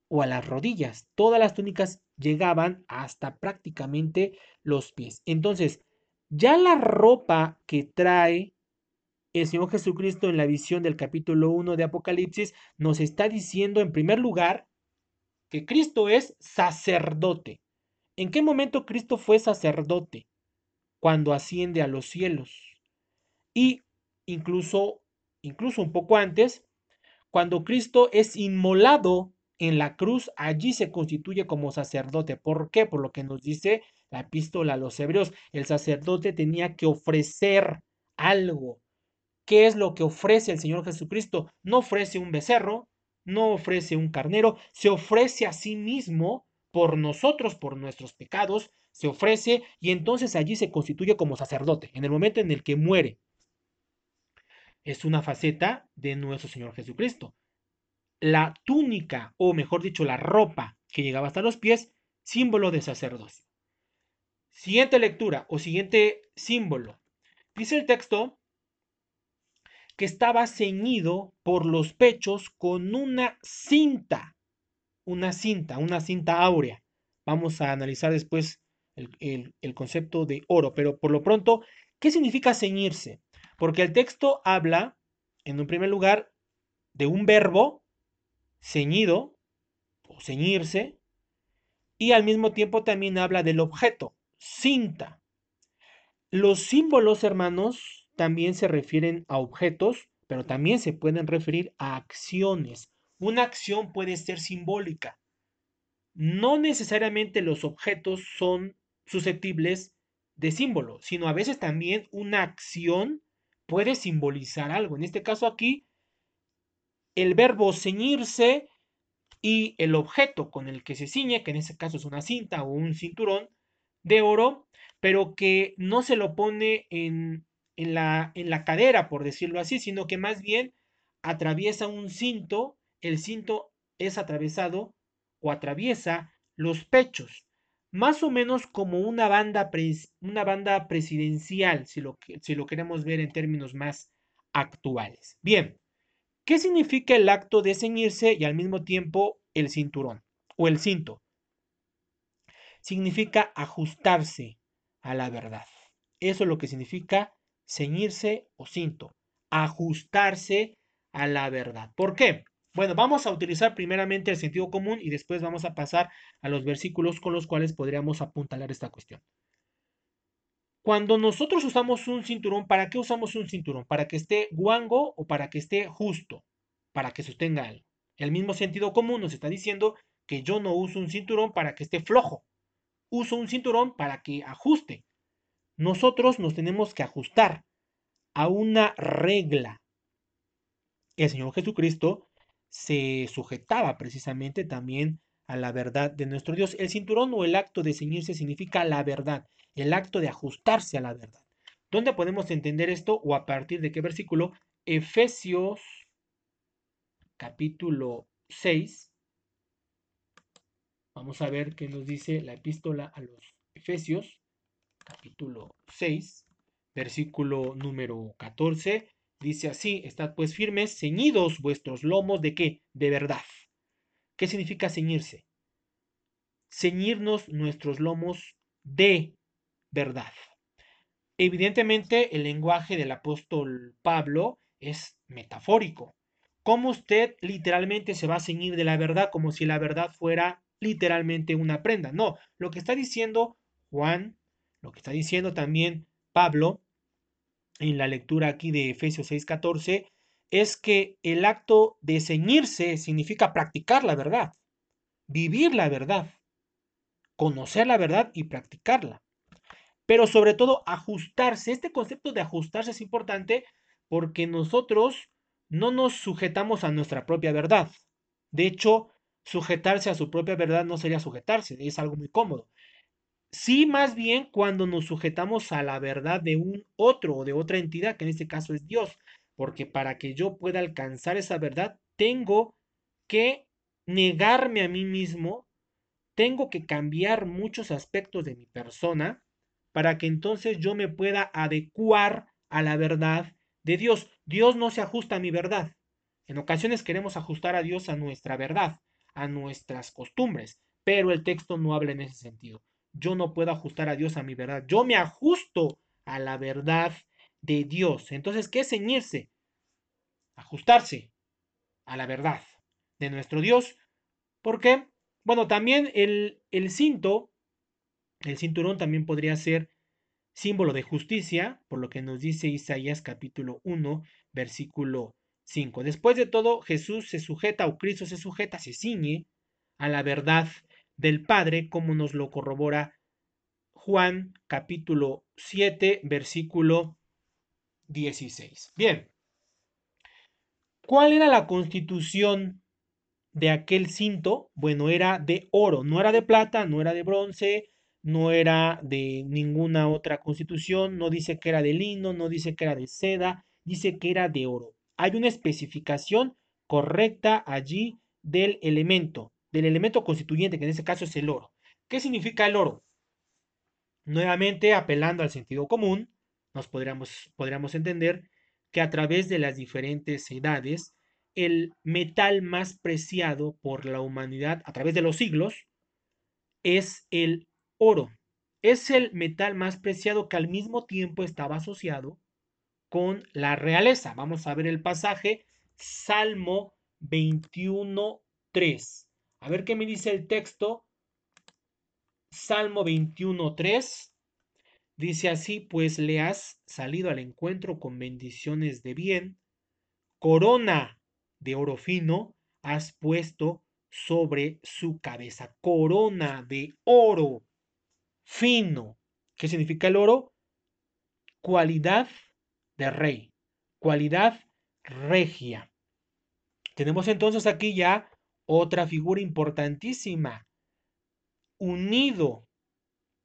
[0.08, 1.08] o a las rodillas.
[1.16, 5.22] Todas las túnicas llegaban hasta prácticamente los pies.
[5.26, 5.82] Entonces,
[6.30, 8.54] ya la ropa que trae
[9.34, 13.92] el Señor Jesucristo en la visión del capítulo 1 de Apocalipsis nos está diciendo en
[13.92, 14.66] primer lugar
[15.50, 17.60] que Cristo es sacerdote.
[18.16, 20.26] ¿En qué momento Cristo fue sacerdote?
[21.00, 22.76] Cuando asciende a los cielos.
[23.54, 23.82] Y
[24.26, 25.02] incluso
[25.42, 26.64] incluso un poco antes,
[27.30, 29.32] cuando Cristo es inmolado
[29.68, 32.36] en la cruz, allí se constituye como sacerdote.
[32.36, 32.86] ¿Por qué?
[32.86, 35.32] Por lo que nos dice la epístola a los hebreos.
[35.52, 37.80] El sacerdote tenía que ofrecer
[38.16, 38.80] algo.
[39.46, 41.50] ¿Qué es lo que ofrece el Señor Jesucristo?
[41.62, 42.88] No ofrece un becerro,
[43.24, 49.08] no ofrece un carnero, se ofrece a sí mismo por nosotros, por nuestros pecados, se
[49.08, 53.18] ofrece y entonces allí se constituye como sacerdote, en el momento en el que muere
[54.84, 57.34] es una faceta de nuestro Señor Jesucristo.
[58.22, 61.90] La túnica, o mejor dicho, la ropa que llegaba hasta los pies,
[62.22, 63.44] símbolo de sacerdocio.
[64.52, 67.00] Siguiente lectura o siguiente símbolo.
[67.56, 68.38] Dice el texto
[69.96, 74.36] que estaba ceñido por los pechos con una cinta,
[75.04, 76.80] una cinta, una cinta áurea.
[77.26, 78.60] Vamos a analizar después
[78.94, 81.64] el, el concepto de oro, pero por lo pronto,
[81.98, 83.20] ¿qué significa ceñirse?
[83.58, 84.96] Porque el texto habla,
[85.42, 86.30] en un primer lugar,
[86.94, 87.81] de un verbo
[88.62, 89.36] ceñido
[90.08, 90.98] o ceñirse,
[91.98, 95.20] y al mismo tiempo también habla del objeto, cinta.
[96.30, 102.90] Los símbolos, hermanos, también se refieren a objetos, pero también se pueden referir a acciones.
[103.18, 105.18] Una acción puede ser simbólica.
[106.14, 109.92] No necesariamente los objetos son susceptibles
[110.36, 113.22] de símbolo, sino a veces también una acción
[113.66, 114.96] puede simbolizar algo.
[114.96, 115.86] En este caso aquí,
[117.14, 118.68] el verbo ceñirse
[119.40, 122.62] y el objeto con el que se ciñe, que en este caso es una cinta
[122.62, 123.48] o un cinturón
[124.04, 124.68] de oro,
[125.00, 127.46] pero que no se lo pone en,
[127.76, 130.74] en, la, en la cadera, por decirlo así, sino que más bien
[131.22, 134.94] atraviesa un cinto, el cinto es atravesado
[135.40, 137.44] o atraviesa los pechos
[137.92, 139.70] más o menos como una banda,
[140.20, 144.10] una banda presidencial, si lo, si lo queremos ver en términos más
[144.54, 145.38] actuales.
[145.42, 145.78] Bien,
[146.44, 150.22] ¿qué significa el acto de ceñirse y al mismo tiempo el cinturón
[150.56, 151.20] o el cinto?
[152.80, 154.58] Significa ajustarse
[155.02, 155.66] a la verdad.
[156.20, 157.34] Eso es lo que significa
[157.68, 159.14] ceñirse o cinto,
[159.50, 160.76] ajustarse
[161.12, 161.92] a la verdad.
[161.94, 162.44] ¿Por qué?
[162.74, 166.64] Bueno, vamos a utilizar primeramente el sentido común y después vamos a pasar a los
[166.64, 169.20] versículos con los cuales podríamos apuntalar esta cuestión.
[170.82, 173.84] Cuando nosotros usamos un cinturón, ¿para qué usamos un cinturón?
[173.84, 176.42] ¿Para que esté guango o para que esté justo?
[176.92, 177.72] Para que sostenga.
[178.16, 179.94] El mismo sentido común nos está diciendo
[180.26, 182.44] que yo no uso un cinturón para que esté flojo.
[183.10, 185.04] Uso un cinturón para que ajuste.
[185.76, 187.62] Nosotros nos tenemos que ajustar
[188.34, 189.80] a una regla.
[191.16, 192.26] El Señor Jesucristo
[192.70, 196.76] se sujetaba precisamente también a la verdad de nuestro Dios.
[196.78, 201.00] El cinturón o el acto de ceñirse significa la verdad, el acto de ajustarse a
[201.00, 201.40] la verdad.
[201.90, 204.52] ¿Dónde podemos entender esto o a partir de qué versículo?
[204.86, 205.80] Efesios
[207.36, 209.10] capítulo 6.
[211.14, 214.40] Vamos a ver qué nos dice la epístola a los Efesios
[215.04, 216.46] capítulo 6,
[216.94, 219.08] versículo número 14
[219.42, 222.80] Dice así, estad pues firmes, ceñidos vuestros lomos de qué?
[222.92, 223.42] De verdad.
[224.42, 225.46] ¿Qué significa ceñirse?
[226.68, 229.36] Ceñirnos nuestros lomos de
[229.92, 230.32] verdad.
[231.38, 236.16] Evidentemente el lenguaje del apóstol Pablo es metafórico.
[236.64, 240.64] ¿Cómo usted literalmente se va a ceñir de la verdad como si la verdad fuera
[240.80, 242.10] literalmente una prenda?
[242.10, 243.56] No, lo que está diciendo
[243.92, 244.36] Juan,
[244.80, 246.82] lo que está diciendo también Pablo,
[247.78, 250.08] en la lectura aquí de Efesios 6:14
[250.52, 254.52] es que el acto de ceñirse significa practicar la verdad,
[255.26, 256.30] vivir la verdad,
[257.36, 259.22] conocer la verdad y practicarla.
[260.04, 261.72] Pero sobre todo ajustarse.
[261.72, 263.64] Este concepto de ajustarse es importante
[264.08, 265.30] porque nosotros
[265.70, 267.90] no nos sujetamos a nuestra propia verdad.
[268.50, 269.08] De hecho,
[269.46, 272.68] sujetarse a su propia verdad no sería sujetarse, es algo muy cómodo.
[273.52, 277.78] Sí, más bien cuando nos sujetamos a la verdad de un otro o de otra
[277.78, 279.18] entidad, que en este caso es Dios,
[279.56, 282.74] porque para que yo pueda alcanzar esa verdad, tengo
[283.28, 283.66] que
[284.06, 285.66] negarme a mí mismo,
[286.34, 289.42] tengo que cambiar muchos aspectos de mi persona
[289.92, 293.52] para que entonces yo me pueda adecuar a la verdad
[293.84, 294.30] de Dios.
[294.46, 295.92] Dios no se ajusta a mi verdad.
[296.48, 299.00] En ocasiones queremos ajustar a Dios a nuestra verdad,
[299.34, 304.08] a nuestras costumbres, pero el texto no habla en ese sentido yo no puedo ajustar
[304.08, 304.84] a Dios a mi verdad.
[304.86, 307.12] Yo me ajusto a la verdad
[307.62, 308.32] de Dios.
[308.32, 309.48] Entonces, ¿qué es ceñirse?
[310.56, 311.32] Ajustarse
[312.04, 312.62] a la verdad
[313.18, 313.96] de nuestro Dios.
[314.62, 315.06] Porque,
[315.44, 317.50] bueno, también el, el cinto,
[318.40, 319.88] el cinturón también podría ser
[320.54, 324.22] símbolo de justicia, por lo que nos dice Isaías capítulo 1,
[324.52, 326.02] versículo 5.
[326.02, 329.46] Después de todo, Jesús se sujeta, o Cristo se sujeta, se ciñe
[329.98, 330.68] a la verdad
[331.16, 333.14] del Padre, como nos lo corrobora
[333.94, 337.16] Juan capítulo 7, versículo
[338.12, 338.92] 16.
[338.96, 339.28] Bien,
[341.06, 342.82] ¿cuál era la constitución
[343.52, 344.70] de aquel cinto?
[344.74, 347.90] Bueno, era de oro, no era de plata, no era de bronce,
[348.22, 352.84] no era de ninguna otra constitución, no dice que era de lino, no dice que
[352.84, 354.94] era de seda, dice que era de oro.
[355.16, 356.56] Hay una especificación
[356.86, 361.72] correcta allí del elemento del elemento constituyente, que en este caso es el oro.
[362.08, 363.02] ¿Qué significa el oro?
[364.24, 366.31] Nuevamente, apelando al sentido común,
[366.74, 368.50] nos podríamos, podríamos entender
[368.90, 371.14] que a través de las diferentes edades,
[371.54, 375.86] el metal más preciado por la humanidad a través de los siglos
[376.82, 377.68] es el
[377.98, 378.30] oro.
[378.82, 382.40] Es el metal más preciado que al mismo tiempo estaba asociado
[383.08, 384.34] con la realeza.
[384.34, 385.66] Vamos a ver el pasaje
[385.96, 389.26] Salmo 21.3.
[389.60, 391.04] A ver qué me dice el texto
[392.50, 394.31] Salmo 21.3.
[395.16, 399.58] Dice así, pues le has salido al encuentro con bendiciones de bien,
[400.38, 401.18] corona
[401.60, 407.62] de oro fino has puesto sobre su cabeza, corona de oro
[408.44, 409.16] fino.
[409.56, 410.52] ¿Qué significa el oro?
[411.60, 412.28] Cualidad
[412.98, 413.52] de rey,
[414.00, 414.60] cualidad
[415.04, 415.90] regia.
[416.94, 418.28] Tenemos entonces aquí ya
[418.66, 420.66] otra figura importantísima,
[421.78, 422.66] unido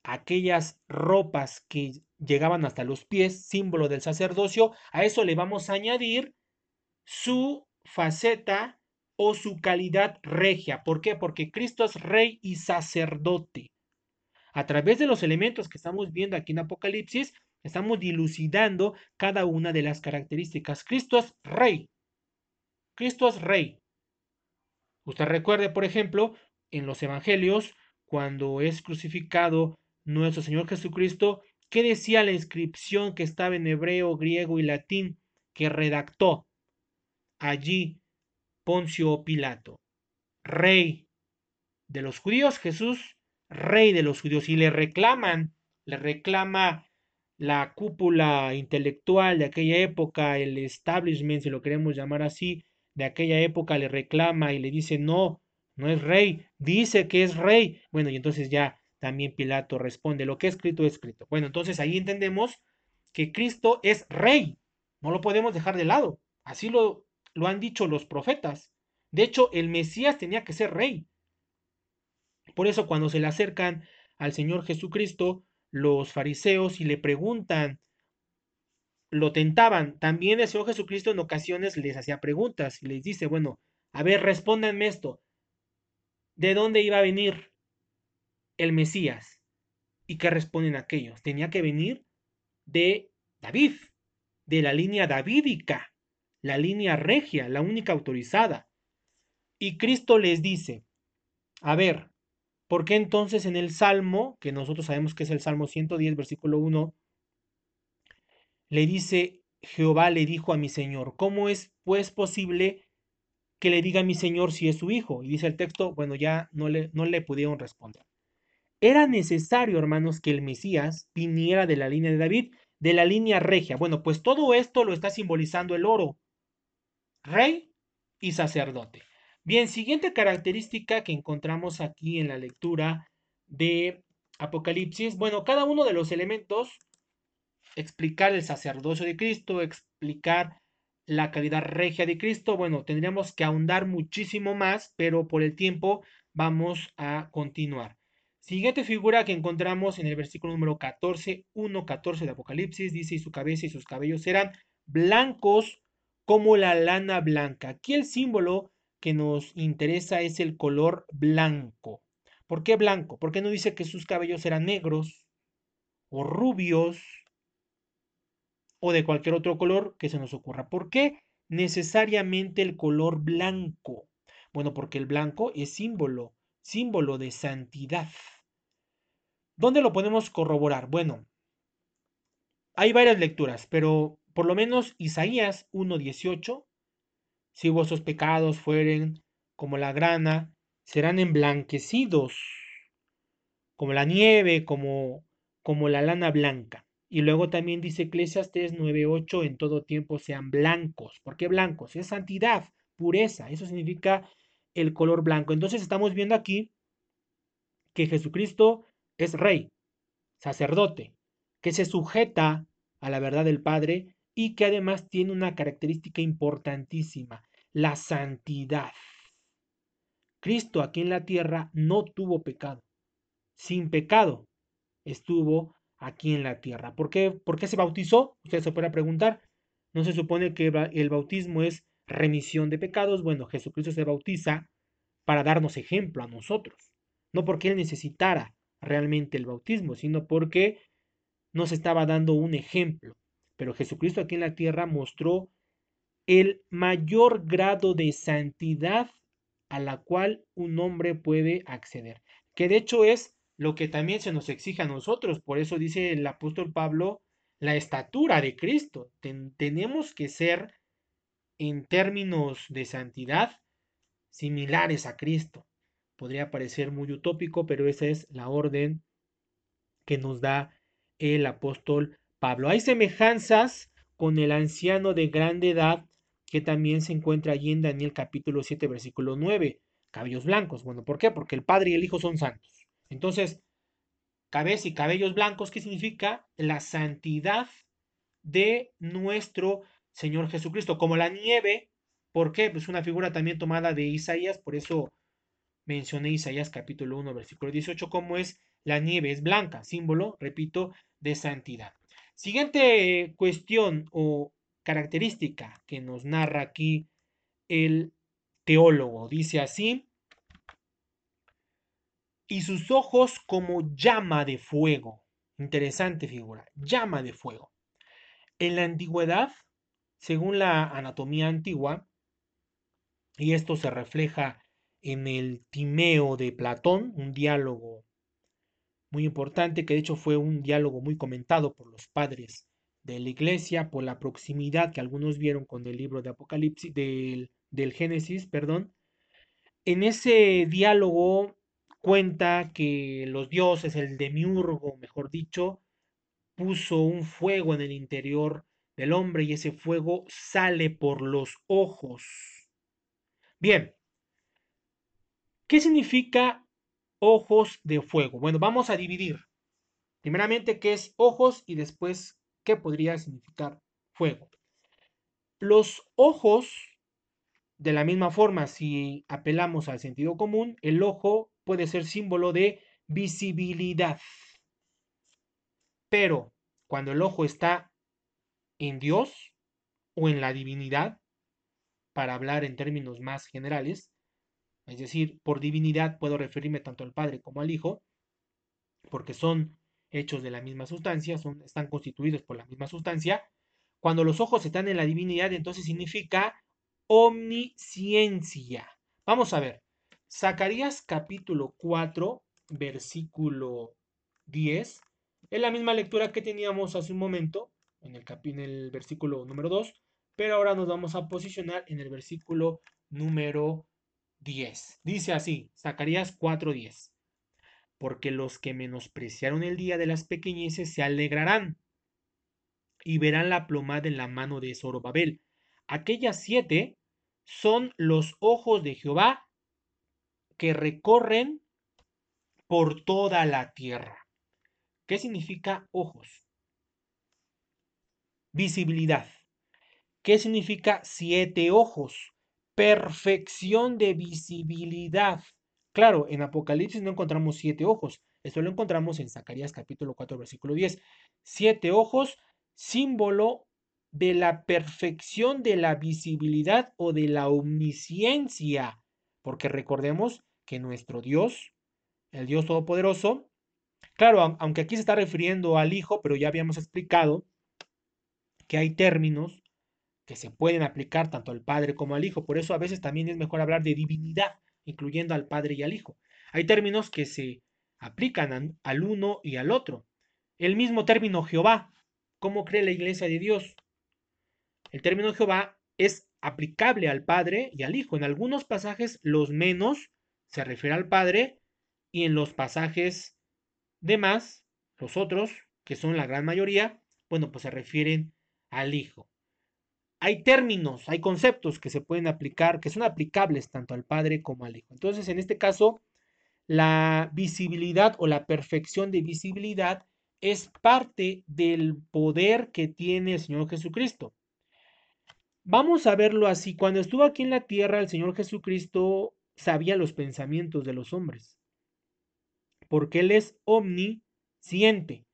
[0.07, 5.73] aquellas ropas que llegaban hasta los pies, símbolo del sacerdocio, a eso le vamos a
[5.73, 6.33] añadir
[7.05, 8.79] su faceta
[9.17, 10.83] o su calidad regia.
[10.83, 11.15] ¿Por qué?
[11.15, 13.67] Porque Cristo es rey y sacerdote.
[14.53, 17.33] A través de los elementos que estamos viendo aquí en Apocalipsis,
[17.63, 20.85] estamos dilucidando cada una de las características.
[20.85, 21.89] Cristo es rey.
[22.95, 23.77] Cristo es rey.
[25.05, 26.33] Usted recuerde, por ejemplo,
[26.71, 29.77] en los evangelios, cuando es crucificado
[30.07, 35.19] nuestro Señor Jesucristo, ¿qué decía la inscripción que estaba en hebreo, griego y latín
[35.53, 36.47] que redactó
[37.39, 37.99] allí
[38.63, 39.75] Poncio Pilato?
[40.43, 41.07] Rey
[41.89, 43.17] de los judíos, Jesús,
[43.49, 45.53] rey de los judíos, y le reclaman,
[45.85, 46.87] le reclama
[47.37, 52.63] la cúpula intelectual de aquella época, el establishment, si lo queremos llamar así,
[52.95, 55.41] de aquella época le reclama y le dice, no,
[55.75, 57.81] no es rey, dice que es rey.
[57.91, 61.27] Bueno, y entonces ya también Pilato responde, lo que es escrito es escrito.
[61.29, 62.61] Bueno, entonces ahí entendemos
[63.13, 64.57] que Cristo es rey,
[65.01, 66.19] no lo podemos dejar de lado.
[66.43, 68.71] Así lo, lo han dicho los profetas.
[69.11, 71.07] De hecho, el Mesías tenía que ser rey.
[72.55, 73.83] Por eso cuando se le acercan
[74.17, 77.79] al Señor Jesucristo, los fariseos y le preguntan,
[79.11, 79.99] lo tentaban.
[79.99, 83.59] También el Señor Jesucristo en ocasiones les hacía preguntas y les dice, bueno,
[83.93, 85.21] a ver, respóndanme esto.
[86.35, 87.51] ¿De dónde iba a venir
[88.57, 89.39] el Mesías?
[90.05, 91.21] ¿Y qué responden aquellos?
[91.21, 92.05] Tenía que venir
[92.65, 93.73] de David,
[94.45, 95.93] de la línea davídica,
[96.41, 98.69] la línea regia, la única autorizada.
[99.59, 100.85] Y Cristo les dice,
[101.61, 102.09] a ver,
[102.67, 106.59] ¿por qué entonces en el Salmo, que nosotros sabemos que es el Salmo 110, versículo
[106.59, 106.95] 1,
[108.69, 112.87] le dice, Jehová le dijo a mi Señor, ¿cómo es pues posible
[113.59, 115.23] que le diga a mi Señor si es su hijo?
[115.23, 118.06] Y dice el texto, bueno, ya no le, no le pudieron responder.
[118.81, 123.39] Era necesario, hermanos, que el Mesías viniera de la línea de David, de la línea
[123.39, 123.75] regia.
[123.75, 126.17] Bueno, pues todo esto lo está simbolizando el oro,
[127.23, 127.71] rey
[128.19, 129.01] y sacerdote.
[129.43, 133.07] Bien, siguiente característica que encontramos aquí en la lectura
[133.47, 134.03] de
[134.39, 135.17] Apocalipsis.
[135.17, 136.77] Bueno, cada uno de los elementos
[137.75, 140.59] explicar el sacerdocio de Cristo, explicar
[141.05, 146.03] la calidad regia de Cristo, bueno, tendríamos que ahondar muchísimo más, pero por el tiempo
[146.33, 147.96] vamos a continuar.
[148.47, 153.19] Siguiente figura que encontramos en el versículo número 14, 1, 14 de Apocalipsis, dice, y
[153.19, 154.53] su cabeza y sus cabellos eran
[154.85, 155.81] blancos
[156.23, 157.67] como la lana blanca.
[157.67, 158.71] Aquí el símbolo
[159.01, 162.01] que nos interesa es el color blanco.
[162.45, 163.19] ¿Por qué blanco?
[163.19, 165.27] ¿Por qué no dice que sus cabellos eran negros
[166.07, 167.03] o rubios
[168.79, 170.69] o de cualquier otro color que se nos ocurra.
[170.69, 171.19] ¿Por qué
[171.49, 174.07] necesariamente el color blanco?
[174.53, 178.07] Bueno, porque el blanco es símbolo, símbolo de santidad.
[179.57, 180.87] ¿Dónde lo podemos corroborar?
[180.87, 181.25] Bueno,
[182.75, 186.63] hay varias lecturas, pero por lo menos Isaías 1.18,
[187.53, 189.23] si vuestros pecados fueren
[189.55, 190.53] como la grana,
[190.83, 192.37] serán emblanquecidos,
[193.75, 195.25] como la nieve, como,
[195.63, 196.85] como la lana blanca.
[197.09, 201.19] Y luego también dice Eclesiastes 9:8, en todo tiempo sean blancos.
[201.23, 201.95] ¿Por qué blancos?
[201.95, 203.49] Es santidad, pureza.
[203.49, 204.29] Eso significa
[204.75, 205.53] el color blanco.
[205.53, 206.69] Entonces estamos viendo aquí
[207.93, 208.87] que Jesucristo
[209.17, 209.69] es rey,
[210.39, 211.13] sacerdote,
[211.61, 212.65] que se sujeta
[213.01, 217.43] a la verdad del Padre y que además tiene una característica importantísima,
[217.73, 218.91] la santidad.
[220.39, 222.81] Cristo aquí en la tierra no tuvo pecado.
[223.57, 224.45] Sin pecado
[225.03, 226.95] estuvo aquí en la tierra.
[226.95, 228.37] ¿Por qué, ¿Por qué se bautizó?
[228.45, 229.41] Usted se puede preguntar.
[229.93, 233.23] ¿No se supone que el bautismo es remisión de pecados?
[233.23, 234.67] Bueno, Jesucristo se bautiza
[235.25, 236.91] para darnos ejemplo a nosotros.
[237.33, 240.79] No porque Él necesitara realmente el bautismo, sino porque
[241.53, 243.13] nos estaba dando un ejemplo.
[243.57, 245.49] Pero Jesucristo aquí en la tierra mostró
[246.27, 249.09] el mayor grado de santidad
[249.69, 252.21] a la cual un hombre puede acceder,
[252.55, 255.41] que de hecho es lo que también se nos exige a nosotros.
[255.41, 257.21] Por eso dice el apóstol Pablo,
[257.59, 259.09] la estatura de Cristo.
[259.57, 260.73] tenemos que ser,
[261.59, 263.59] en términos de santidad,
[264.29, 265.65] similares a Cristo.
[266.17, 269.03] Podría parecer muy utópico, pero esa es la orden
[270.05, 270.71] que nos da
[271.19, 272.69] el apóstol Pablo.
[272.69, 276.05] Hay semejanzas con el anciano de grande edad
[276.47, 279.79] que también se encuentra allí en Daniel capítulo 7, versículo 9.
[280.11, 280.83] Cabellos blancos.
[280.83, 281.31] Bueno, ¿por qué?
[281.31, 282.87] Porque el padre y el hijo son santos.
[283.09, 283.61] Entonces,
[284.49, 286.47] cabeza y cabellos blancos, ¿qué significa?
[286.57, 287.67] La santidad
[288.43, 289.81] de nuestro
[290.13, 291.89] Señor Jesucristo, como la nieve.
[292.31, 292.69] ¿Por qué?
[292.69, 295.09] Pues una figura también tomada de Isaías, por eso
[295.87, 301.35] mencioné Isaías capítulo 1, versículo 18, como es la nieve, es blanca, símbolo, repito, de
[301.35, 301.93] santidad.
[302.35, 307.07] Siguiente cuestión o característica que nos narra aquí
[307.67, 308.13] el
[308.63, 309.27] teólogo.
[309.27, 310.07] Dice así,
[312.47, 315.23] y sus ojos como llama de fuego.
[315.57, 317.71] Interesante figura, llama de fuego.
[318.59, 319.51] En la antigüedad,
[320.17, 322.07] según la anatomía antigua,
[323.37, 324.63] y esto se refleja
[325.07, 328.03] en el Timeo de Platón, un diálogo
[329.09, 332.67] muy importante, que de hecho fue un diálogo muy comentado por los padres
[333.03, 337.49] de la iglesia, por la proximidad que algunos vieron con el libro de Apocalipsis, del,
[337.71, 338.93] del Génesis, perdón.
[339.85, 341.55] En ese diálogo
[342.01, 345.81] cuenta que los dioses, el demiurgo, mejor dicho,
[346.55, 348.65] puso un fuego en el interior
[348.97, 352.25] del hombre y ese fuego sale por los ojos.
[353.59, 353.93] Bien,
[355.67, 356.65] ¿qué significa
[357.19, 358.39] ojos de fuego?
[358.39, 359.39] Bueno, vamos a dividir.
[360.21, 361.63] Primeramente, ¿qué es ojos?
[361.65, 363.81] Y después, ¿qué podría significar
[364.13, 364.49] fuego?
[365.59, 366.97] Los ojos,
[367.77, 372.81] de la misma forma, si apelamos al sentido común, el ojo puede ser símbolo de
[373.07, 374.19] visibilidad.
[376.09, 376.53] Pero
[376.87, 377.91] cuando el ojo está
[378.79, 379.53] en Dios
[380.15, 381.19] o en la divinidad,
[382.13, 384.11] para hablar en términos más generales,
[384.87, 388.01] es decir, por divinidad puedo referirme tanto al Padre como al Hijo,
[389.09, 389.77] porque son
[390.09, 393.43] hechos de la misma sustancia, son, están constituidos por la misma sustancia.
[393.99, 396.55] Cuando los ojos están en la divinidad, entonces significa
[397.07, 398.87] omnisciencia.
[399.25, 399.83] Vamos a ver,
[400.31, 403.93] Zacarías capítulo 4, versículo
[404.45, 405.01] 10
[405.49, 407.71] es la misma lectura que teníamos hace un momento,
[408.01, 409.93] en el, en el versículo número 2,
[410.35, 413.85] pero ahora nos vamos a posicionar en el versículo número
[414.39, 414.99] 10.
[415.03, 417.11] Dice así, Zacarías 4:10.
[417.97, 421.77] Porque los que menospreciaron el día de las pequeñeces se alegrarán
[423.03, 425.41] y verán la plomada en la mano de Zorobabel.
[425.87, 426.97] Aquellas siete
[427.45, 429.47] son los ojos de Jehová
[430.57, 431.61] que recorren
[432.67, 434.17] por toda la tierra.
[435.07, 436.43] ¿Qué significa ojos?
[438.51, 439.29] Visibilidad.
[440.21, 442.33] ¿Qué significa siete ojos?
[442.77, 445.43] Perfección de visibilidad.
[445.93, 448.21] Claro, en Apocalipsis no encontramos siete ojos.
[448.43, 451.01] Esto lo encontramos en Zacarías capítulo 4, versículo 10.
[451.41, 452.37] Siete ojos,
[452.75, 453.65] símbolo
[454.11, 459.01] de la perfección de la visibilidad o de la omnisciencia.
[459.41, 461.73] Porque recordemos que nuestro Dios,
[462.31, 463.49] el Dios Todopoderoso,
[464.13, 467.45] Claro, aunque aquí se está refiriendo al hijo, pero ya habíamos explicado
[468.67, 469.63] que hay términos
[470.27, 472.45] que se pueden aplicar tanto al padre como al hijo.
[472.45, 475.93] Por eso a veces también es mejor hablar de divinidad, incluyendo al padre y al
[475.93, 476.19] hijo.
[476.51, 477.63] Hay términos que se
[477.97, 480.05] aplican al uno y al otro.
[480.59, 481.91] El mismo término Jehová,
[482.37, 483.75] ¿cómo cree la iglesia de Dios?
[484.91, 488.17] El término Jehová es aplicable al padre y al hijo.
[488.17, 490.11] En algunos pasajes los menos
[490.47, 491.59] se refiere al padre
[492.11, 493.37] y en los pasajes
[493.99, 494.63] Demás,
[494.99, 495.51] los otros,
[495.83, 498.33] que son la gran mayoría, bueno, pues se refieren
[498.69, 499.27] al Hijo.
[500.19, 504.65] Hay términos, hay conceptos que se pueden aplicar, que son aplicables tanto al Padre como
[504.65, 504.93] al Hijo.
[504.93, 506.01] Entonces, en este caso,
[506.67, 510.05] la visibilidad o la perfección de visibilidad
[510.41, 514.33] es parte del poder que tiene el Señor Jesucristo.
[515.63, 516.75] Vamos a verlo así.
[516.75, 521.57] Cuando estuvo aquí en la tierra, el Señor Jesucristo sabía los pensamientos de los hombres
[522.87, 525.25] porque Él es omnisciente,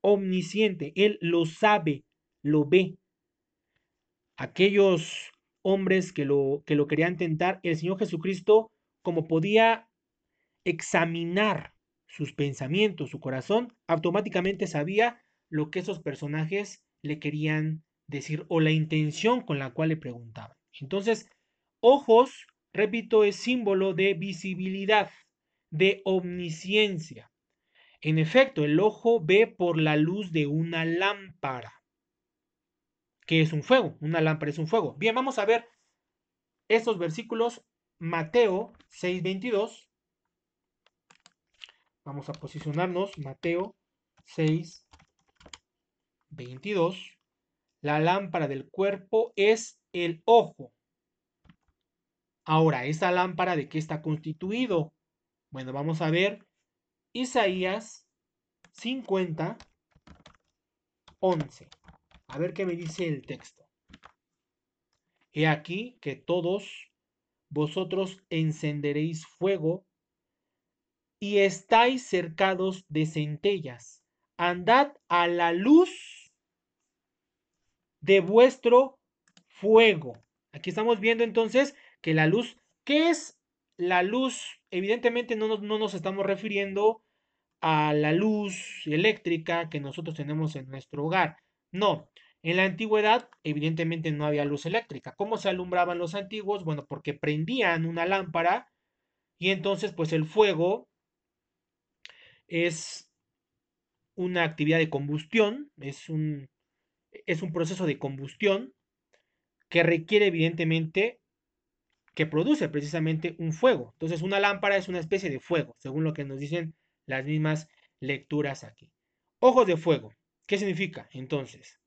[0.00, 2.04] omnisciente, Él lo sabe,
[2.42, 2.96] lo ve.
[4.40, 5.32] Aquellos
[5.62, 8.68] hombres que lo, que lo querían tentar, el Señor Jesucristo,
[9.02, 9.90] como podía
[10.64, 11.74] examinar
[12.08, 15.20] sus pensamientos, su corazón, automáticamente sabía
[15.50, 20.56] lo que esos personajes le querían decir o la intención con la cual le preguntaban.
[20.80, 21.28] Entonces,
[21.82, 25.10] ojos, repito, es símbolo de visibilidad
[25.70, 27.30] de omnisciencia.
[28.00, 31.79] En efecto, el ojo ve por la luz de una lámpara.
[33.30, 33.96] Que es un fuego?
[34.00, 34.94] Una lámpara es un fuego.
[34.94, 35.68] Bien, vamos a ver
[36.68, 37.64] estos versículos.
[38.00, 39.88] Mateo 6:22
[42.04, 43.16] Vamos a posicionarnos.
[43.18, 43.76] Mateo
[44.24, 44.84] 6,
[46.30, 47.18] 22.
[47.82, 50.72] La lámpara del cuerpo es el ojo.
[52.44, 54.92] Ahora, ¿esa lámpara de qué está constituido?
[55.52, 56.44] Bueno, vamos a ver
[57.12, 58.08] Isaías
[58.72, 59.56] 50,
[61.20, 61.68] 11.
[62.32, 63.64] A ver qué me dice el texto.
[65.32, 66.90] He aquí que todos
[67.48, 69.84] vosotros encenderéis fuego
[71.20, 74.04] y estáis cercados de centellas.
[74.38, 76.32] Andad a la luz
[78.00, 78.98] de vuestro
[79.48, 80.14] fuego.
[80.52, 83.38] Aquí estamos viendo entonces que la luz, ¿qué es
[83.76, 84.60] la luz?
[84.70, 87.02] Evidentemente no nos, no nos estamos refiriendo
[87.60, 91.36] a la luz eléctrica que nosotros tenemos en nuestro hogar.
[91.72, 92.10] No,
[92.42, 95.14] en la antigüedad evidentemente no había luz eléctrica.
[95.16, 96.64] ¿Cómo se alumbraban los antiguos?
[96.64, 98.68] Bueno, porque prendían una lámpara
[99.38, 100.88] y entonces pues el fuego
[102.48, 103.10] es
[104.16, 106.48] una actividad de combustión, es un,
[107.12, 108.74] es un proceso de combustión
[109.68, 111.20] que requiere evidentemente
[112.14, 113.90] que produce precisamente un fuego.
[113.94, 116.74] Entonces una lámpara es una especie de fuego, según lo que nos dicen
[117.06, 117.68] las mismas
[118.00, 118.90] lecturas aquí.
[119.40, 120.12] Ojos de fuego.
[120.50, 121.08] ¿Qué significa?
[121.12, 121.78] Entonces,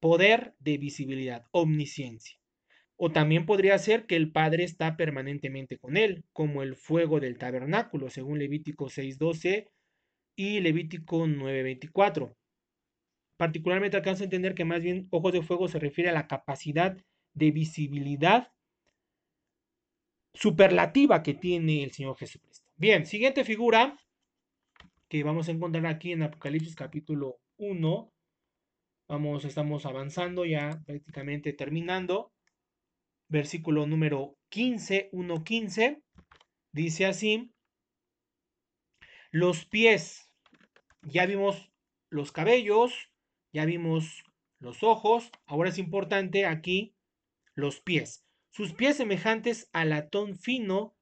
[0.00, 2.38] poder de visibilidad, omnisciencia.
[2.96, 7.36] O también podría ser que el Padre está permanentemente con él, como el fuego del
[7.36, 9.68] tabernáculo, según Levítico 6.12
[10.34, 12.34] y Levítico 9.24.
[13.36, 16.96] Particularmente alcanza a entender que más bien ojos de fuego se refiere a la capacidad
[17.34, 18.50] de visibilidad
[20.32, 22.66] superlativa que tiene el Señor Jesucristo.
[22.76, 23.98] Bien, siguiente figura
[25.06, 28.12] que vamos a encontrar aquí en Apocalipsis capítulo 1.
[29.08, 32.32] Vamos, estamos avanzando ya prácticamente terminando.
[33.28, 36.02] Versículo número 15, 1.15.
[36.72, 37.52] Dice así,
[39.30, 40.30] los pies,
[41.02, 41.70] ya vimos
[42.10, 43.10] los cabellos,
[43.52, 44.24] ya vimos
[44.60, 46.94] los ojos, ahora es importante aquí
[47.54, 48.24] los pies.
[48.50, 50.96] Sus pies semejantes a latón fino,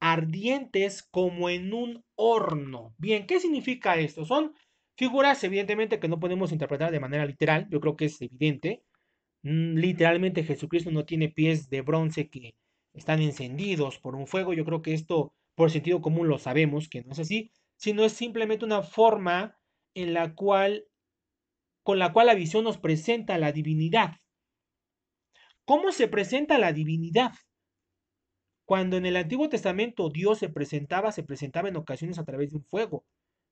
[0.00, 2.94] ardientes como en un horno.
[2.98, 4.24] Bien, ¿qué significa esto?
[4.24, 4.54] Son
[4.98, 8.82] figuras evidentemente que no podemos interpretar de manera literal, yo creo que es evidente.
[9.42, 12.56] Mm, literalmente Jesucristo no tiene pies de bronce que
[12.92, 17.02] están encendidos por un fuego, yo creo que esto por sentido común lo sabemos que
[17.04, 19.56] no es así, sino es simplemente una forma
[19.94, 20.84] en la cual
[21.84, 24.16] con la cual la visión nos presenta la divinidad.
[25.64, 27.32] ¿Cómo se presenta la divinidad?
[28.64, 32.56] Cuando en el Antiguo Testamento Dios se presentaba, se presentaba en ocasiones a través de
[32.56, 33.04] un fuego.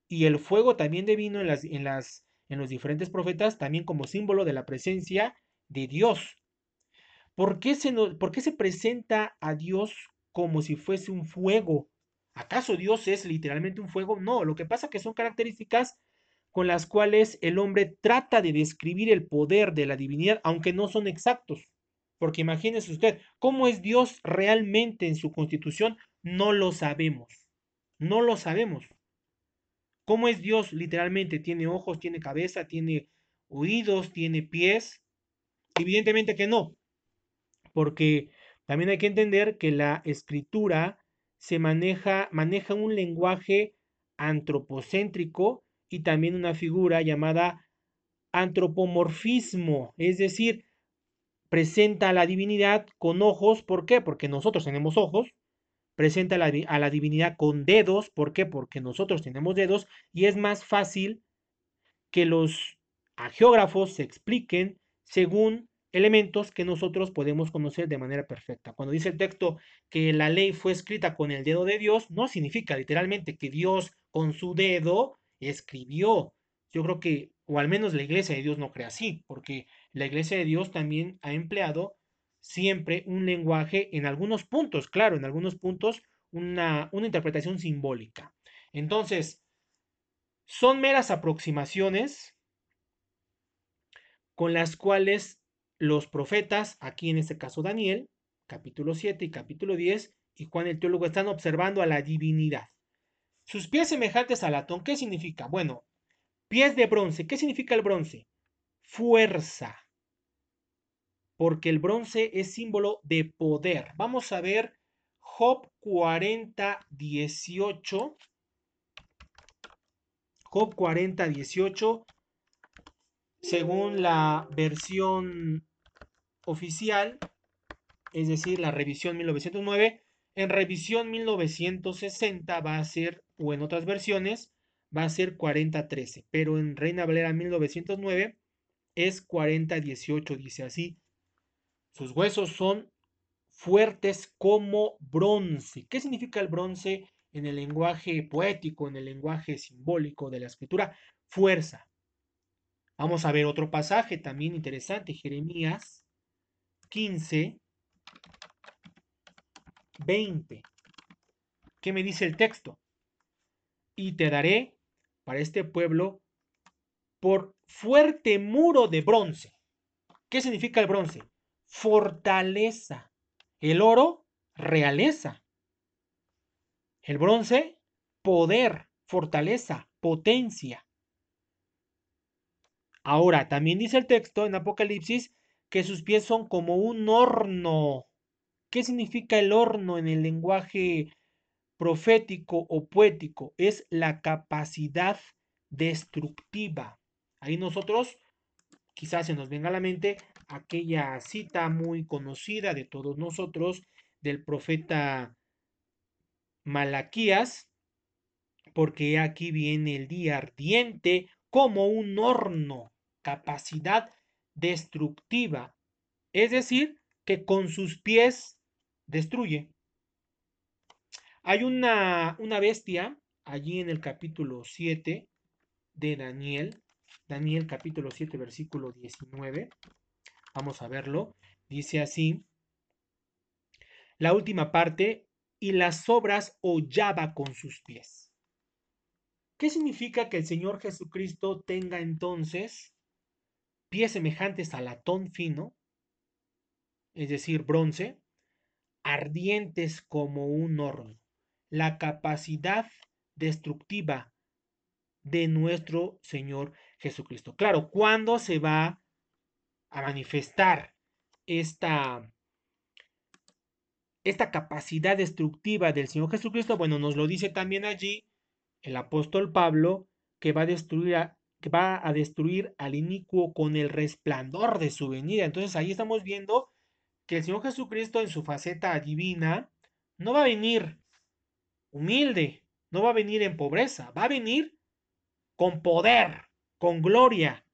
[0.07, 4.05] Y el fuego también devino en, las, en, las, en los diferentes profetas, también como
[4.05, 5.35] símbolo de la presencia
[5.67, 6.37] de Dios.
[7.35, 9.93] ¿Por qué, se ¿Por qué se presenta a Dios
[10.31, 11.87] como si fuese un fuego?
[12.33, 14.19] ¿Acaso Dios es literalmente un fuego?
[14.19, 15.97] No, lo que pasa es que son características
[16.51, 20.87] con las cuales el hombre trata de describir el poder de la divinidad, aunque no
[20.87, 21.65] son exactos.
[22.17, 25.97] Porque imagínese usted, ¿cómo es Dios realmente en su constitución?
[26.23, 27.27] No lo sabemos.
[27.99, 28.87] No lo sabemos.
[30.07, 31.37] ¿Cómo es Dios literalmente?
[31.37, 33.09] ¿Tiene ojos, tiene cabeza, tiene
[33.49, 35.01] oídos, tiene pies?
[35.77, 36.77] Evidentemente que no.
[37.73, 38.29] Porque
[38.65, 40.97] también hay que entender que la escritura
[41.39, 43.75] se maneja, maneja un lenguaje
[44.15, 47.67] antropocéntrico y también una figura llamada
[48.31, 50.63] antropomorfismo, es decir,
[51.49, 53.99] presenta a la divinidad con ojos, ¿por qué?
[53.99, 55.27] Porque nosotros tenemos ojos,
[55.97, 58.45] presenta a la, a la, divinidad con dedos, ¿por qué?
[58.45, 61.23] Porque nosotros tenemos dedos y es más fácil
[62.11, 62.77] que los
[63.31, 68.73] geógrafos se expliquen según elementos que nosotros podemos conocer de manera perfecta.
[68.73, 69.57] Cuando dice el texto
[69.89, 73.91] que la ley fue escrita con el dedo de Dios, no significa literalmente que Dios
[74.11, 76.35] con su dedo escribió.
[76.71, 80.05] Yo creo que, o al menos la iglesia de Dios no cree así, porque la
[80.05, 81.95] iglesia de Dios también ha empleado
[82.39, 88.33] siempre un lenguaje en algunos puntos, claro, en algunos puntos una, una interpretación simbólica.
[88.73, 89.41] Entonces,
[90.45, 92.35] son meras aproximaciones
[94.35, 95.41] con las cuales
[95.79, 98.09] los profetas, aquí en este caso Daniel,
[98.47, 102.69] capítulo 7 y capítulo 10, y Juan el teólogo están observando a la divinidad.
[103.45, 105.47] Sus pies semejantes al latón, ¿qué significa?
[105.47, 105.85] Bueno,
[106.47, 108.27] pies de bronce, ¿qué significa el bronce?
[108.83, 109.86] Fuerza.
[111.37, 113.93] Porque el bronce es símbolo de poder.
[113.95, 114.73] Vamos a ver
[115.19, 118.17] Job 40, 18.
[120.43, 122.05] Job 40, 18.
[123.39, 125.67] Según la versión
[126.45, 127.19] oficial,
[128.13, 130.03] es decir, la revisión 1909,
[130.35, 134.51] En revisión 1960 va a ser, o en otras versiones,
[134.95, 138.37] va a ser 4013, pero en Reina Valera 1909
[138.95, 140.97] es 4018, dice así.
[141.97, 142.91] Sus huesos son
[143.49, 145.87] fuertes como bronce.
[145.87, 150.95] ¿Qué significa el bronce en el lenguaje poético, en el lenguaje simbólico de la escritura?
[151.27, 151.87] Fuerza.
[152.99, 156.05] Vamos a ver otro pasaje también interesante, Jeremías
[156.89, 157.59] 15,
[160.05, 160.61] 20.
[161.81, 162.77] ¿Qué me dice el texto?
[163.95, 164.77] Y te daré
[165.23, 166.21] para este pueblo
[167.19, 169.51] por fuerte muro de bronce.
[170.29, 171.23] ¿Qué significa el bronce?
[171.67, 173.11] Fortaleza.
[173.59, 175.43] El oro, realeza.
[177.01, 177.77] El bronce,
[178.21, 180.85] poder, fortaleza, potencia.
[183.03, 185.33] Ahora, también dice el texto en Apocalipsis
[185.69, 188.07] que sus pies son como un horno.
[188.69, 191.13] ¿Qué significa el horno en el lenguaje
[191.77, 193.53] profético o poético?
[193.57, 195.19] Es la capacidad
[195.69, 196.99] destructiva.
[197.39, 198.17] Ahí nosotros,
[198.93, 200.17] quizás se nos venga a la mente
[200.47, 203.83] aquella cita muy conocida de todos nosotros
[204.21, 205.35] del profeta
[206.63, 207.69] Malaquías,
[208.73, 212.91] porque aquí viene el día ardiente como un horno,
[213.21, 214.09] capacidad
[214.53, 215.75] destructiva,
[216.33, 218.57] es decir, que con sus pies
[219.05, 219.69] destruye.
[221.43, 225.27] Hay una, una bestia allí en el capítulo 7
[225.93, 226.81] de Daniel,
[227.27, 229.69] Daniel capítulo 7 versículo 19,
[230.57, 231.35] Vamos a verlo.
[231.69, 232.43] Dice así.
[234.17, 235.27] La última parte,
[235.59, 238.33] y las obras hollaba con sus pies.
[239.59, 242.95] ¿Qué significa que el Señor Jesucristo tenga entonces
[243.89, 245.75] pies semejantes a latón fino,
[247.13, 248.19] es decir, bronce,
[249.03, 251.19] ardientes como un horno?
[251.69, 252.89] La capacidad
[253.35, 254.33] destructiva
[255.21, 257.55] de nuestro Señor Jesucristo.
[257.55, 259.03] Claro, ¿cuándo se va
[259.89, 260.93] a manifestar
[261.45, 262.31] esta,
[264.23, 268.25] esta capacidad destructiva del Señor Jesucristo, bueno, nos lo dice también allí
[268.81, 270.07] el apóstol Pablo,
[270.39, 271.31] que va a destruir,
[271.61, 275.45] que va a destruir al inicuo con el resplandor de su venida.
[275.45, 276.69] Entonces ahí estamos viendo
[277.25, 279.71] que el Señor Jesucristo en su faceta divina
[280.17, 280.99] no va a venir
[281.91, 284.77] humilde, no va a venir en pobreza, va a venir
[285.55, 286.43] con poder,
[286.77, 287.65] con gloria,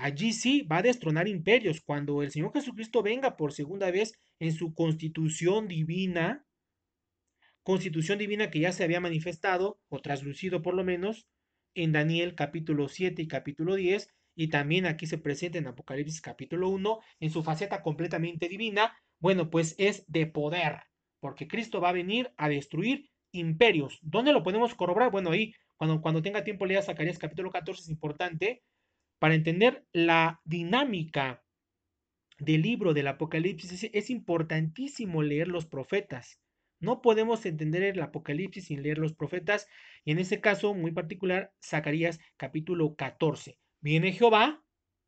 [0.00, 1.80] Allí sí va a destronar imperios.
[1.80, 6.46] Cuando el Señor Jesucristo venga por segunda vez en su constitución divina,
[7.62, 11.26] constitución divina que ya se había manifestado, o traslucido por lo menos,
[11.74, 16.68] en Daniel capítulo 7 y capítulo 10, y también aquí se presenta en Apocalipsis capítulo
[16.68, 20.82] 1, en su faceta completamente divina, bueno, pues es de poder,
[21.18, 23.98] porque Cristo va a venir a destruir imperios.
[24.02, 25.10] ¿Dónde lo podemos corroborar?
[25.10, 28.62] Bueno, ahí, cuando, cuando tenga tiempo, lea Zacarías capítulo 14, es importante,
[29.18, 31.42] para entender la dinámica
[32.38, 36.40] del libro del Apocalipsis es, importantísimo leer los profetas.
[36.80, 39.66] No podemos entender el Apocalipsis sin leer los profetas
[40.04, 43.58] y en ese caso muy particular Zacarías capítulo 14.
[43.80, 44.62] Viene Jehová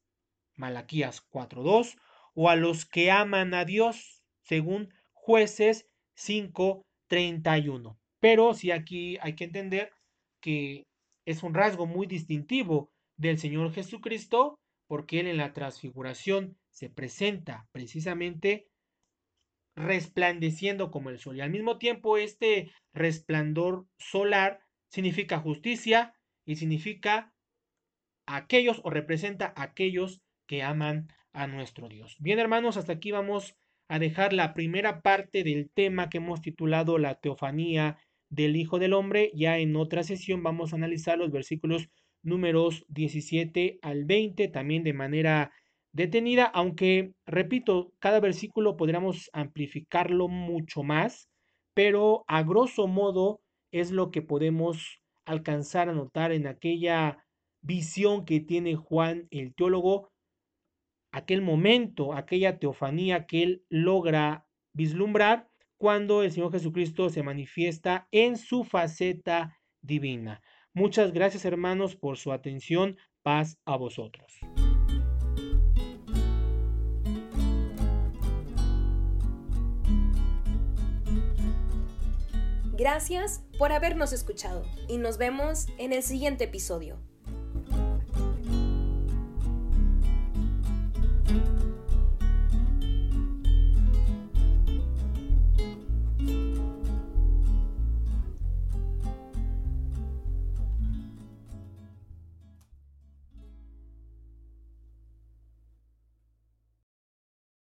[0.56, 1.98] Malaquías 4:2,
[2.36, 7.98] o a los que aman a Dios, según jueces 5:31.
[8.20, 9.92] Pero sí aquí hay que entender
[10.42, 10.84] que
[11.26, 17.68] es un rasgo muy distintivo del Señor Jesucristo, porque Él en la transfiguración se presenta
[17.72, 18.68] precisamente
[19.76, 21.38] resplandeciendo como el sol.
[21.38, 24.60] Y al mismo tiempo este resplandor solar
[24.90, 26.14] significa justicia
[26.46, 27.34] y significa
[28.28, 32.16] aquellos o representa a aquellos que aman a nuestro Dios.
[32.20, 33.56] Bien hermanos, hasta aquí vamos
[33.88, 37.98] a dejar la primera parte del tema que hemos titulado la teofanía
[38.30, 39.32] del Hijo del Hombre.
[39.34, 41.90] Ya en otra sesión vamos a analizar los versículos
[42.22, 45.52] números 17 al 20, también de manera
[45.94, 51.30] detenida, aunque, repito, cada versículo podríamos amplificarlo mucho más,
[51.74, 57.26] pero a grosso modo es lo que podemos alcanzar a notar en aquella
[57.68, 60.10] visión que tiene Juan el teólogo,
[61.12, 68.38] aquel momento, aquella teofanía que él logra vislumbrar cuando el Señor Jesucristo se manifiesta en
[68.38, 70.42] su faceta divina.
[70.74, 72.98] Muchas gracias hermanos por su atención.
[73.22, 74.40] Paz a vosotros.
[82.78, 87.07] Gracias por habernos escuchado y nos vemos en el siguiente episodio.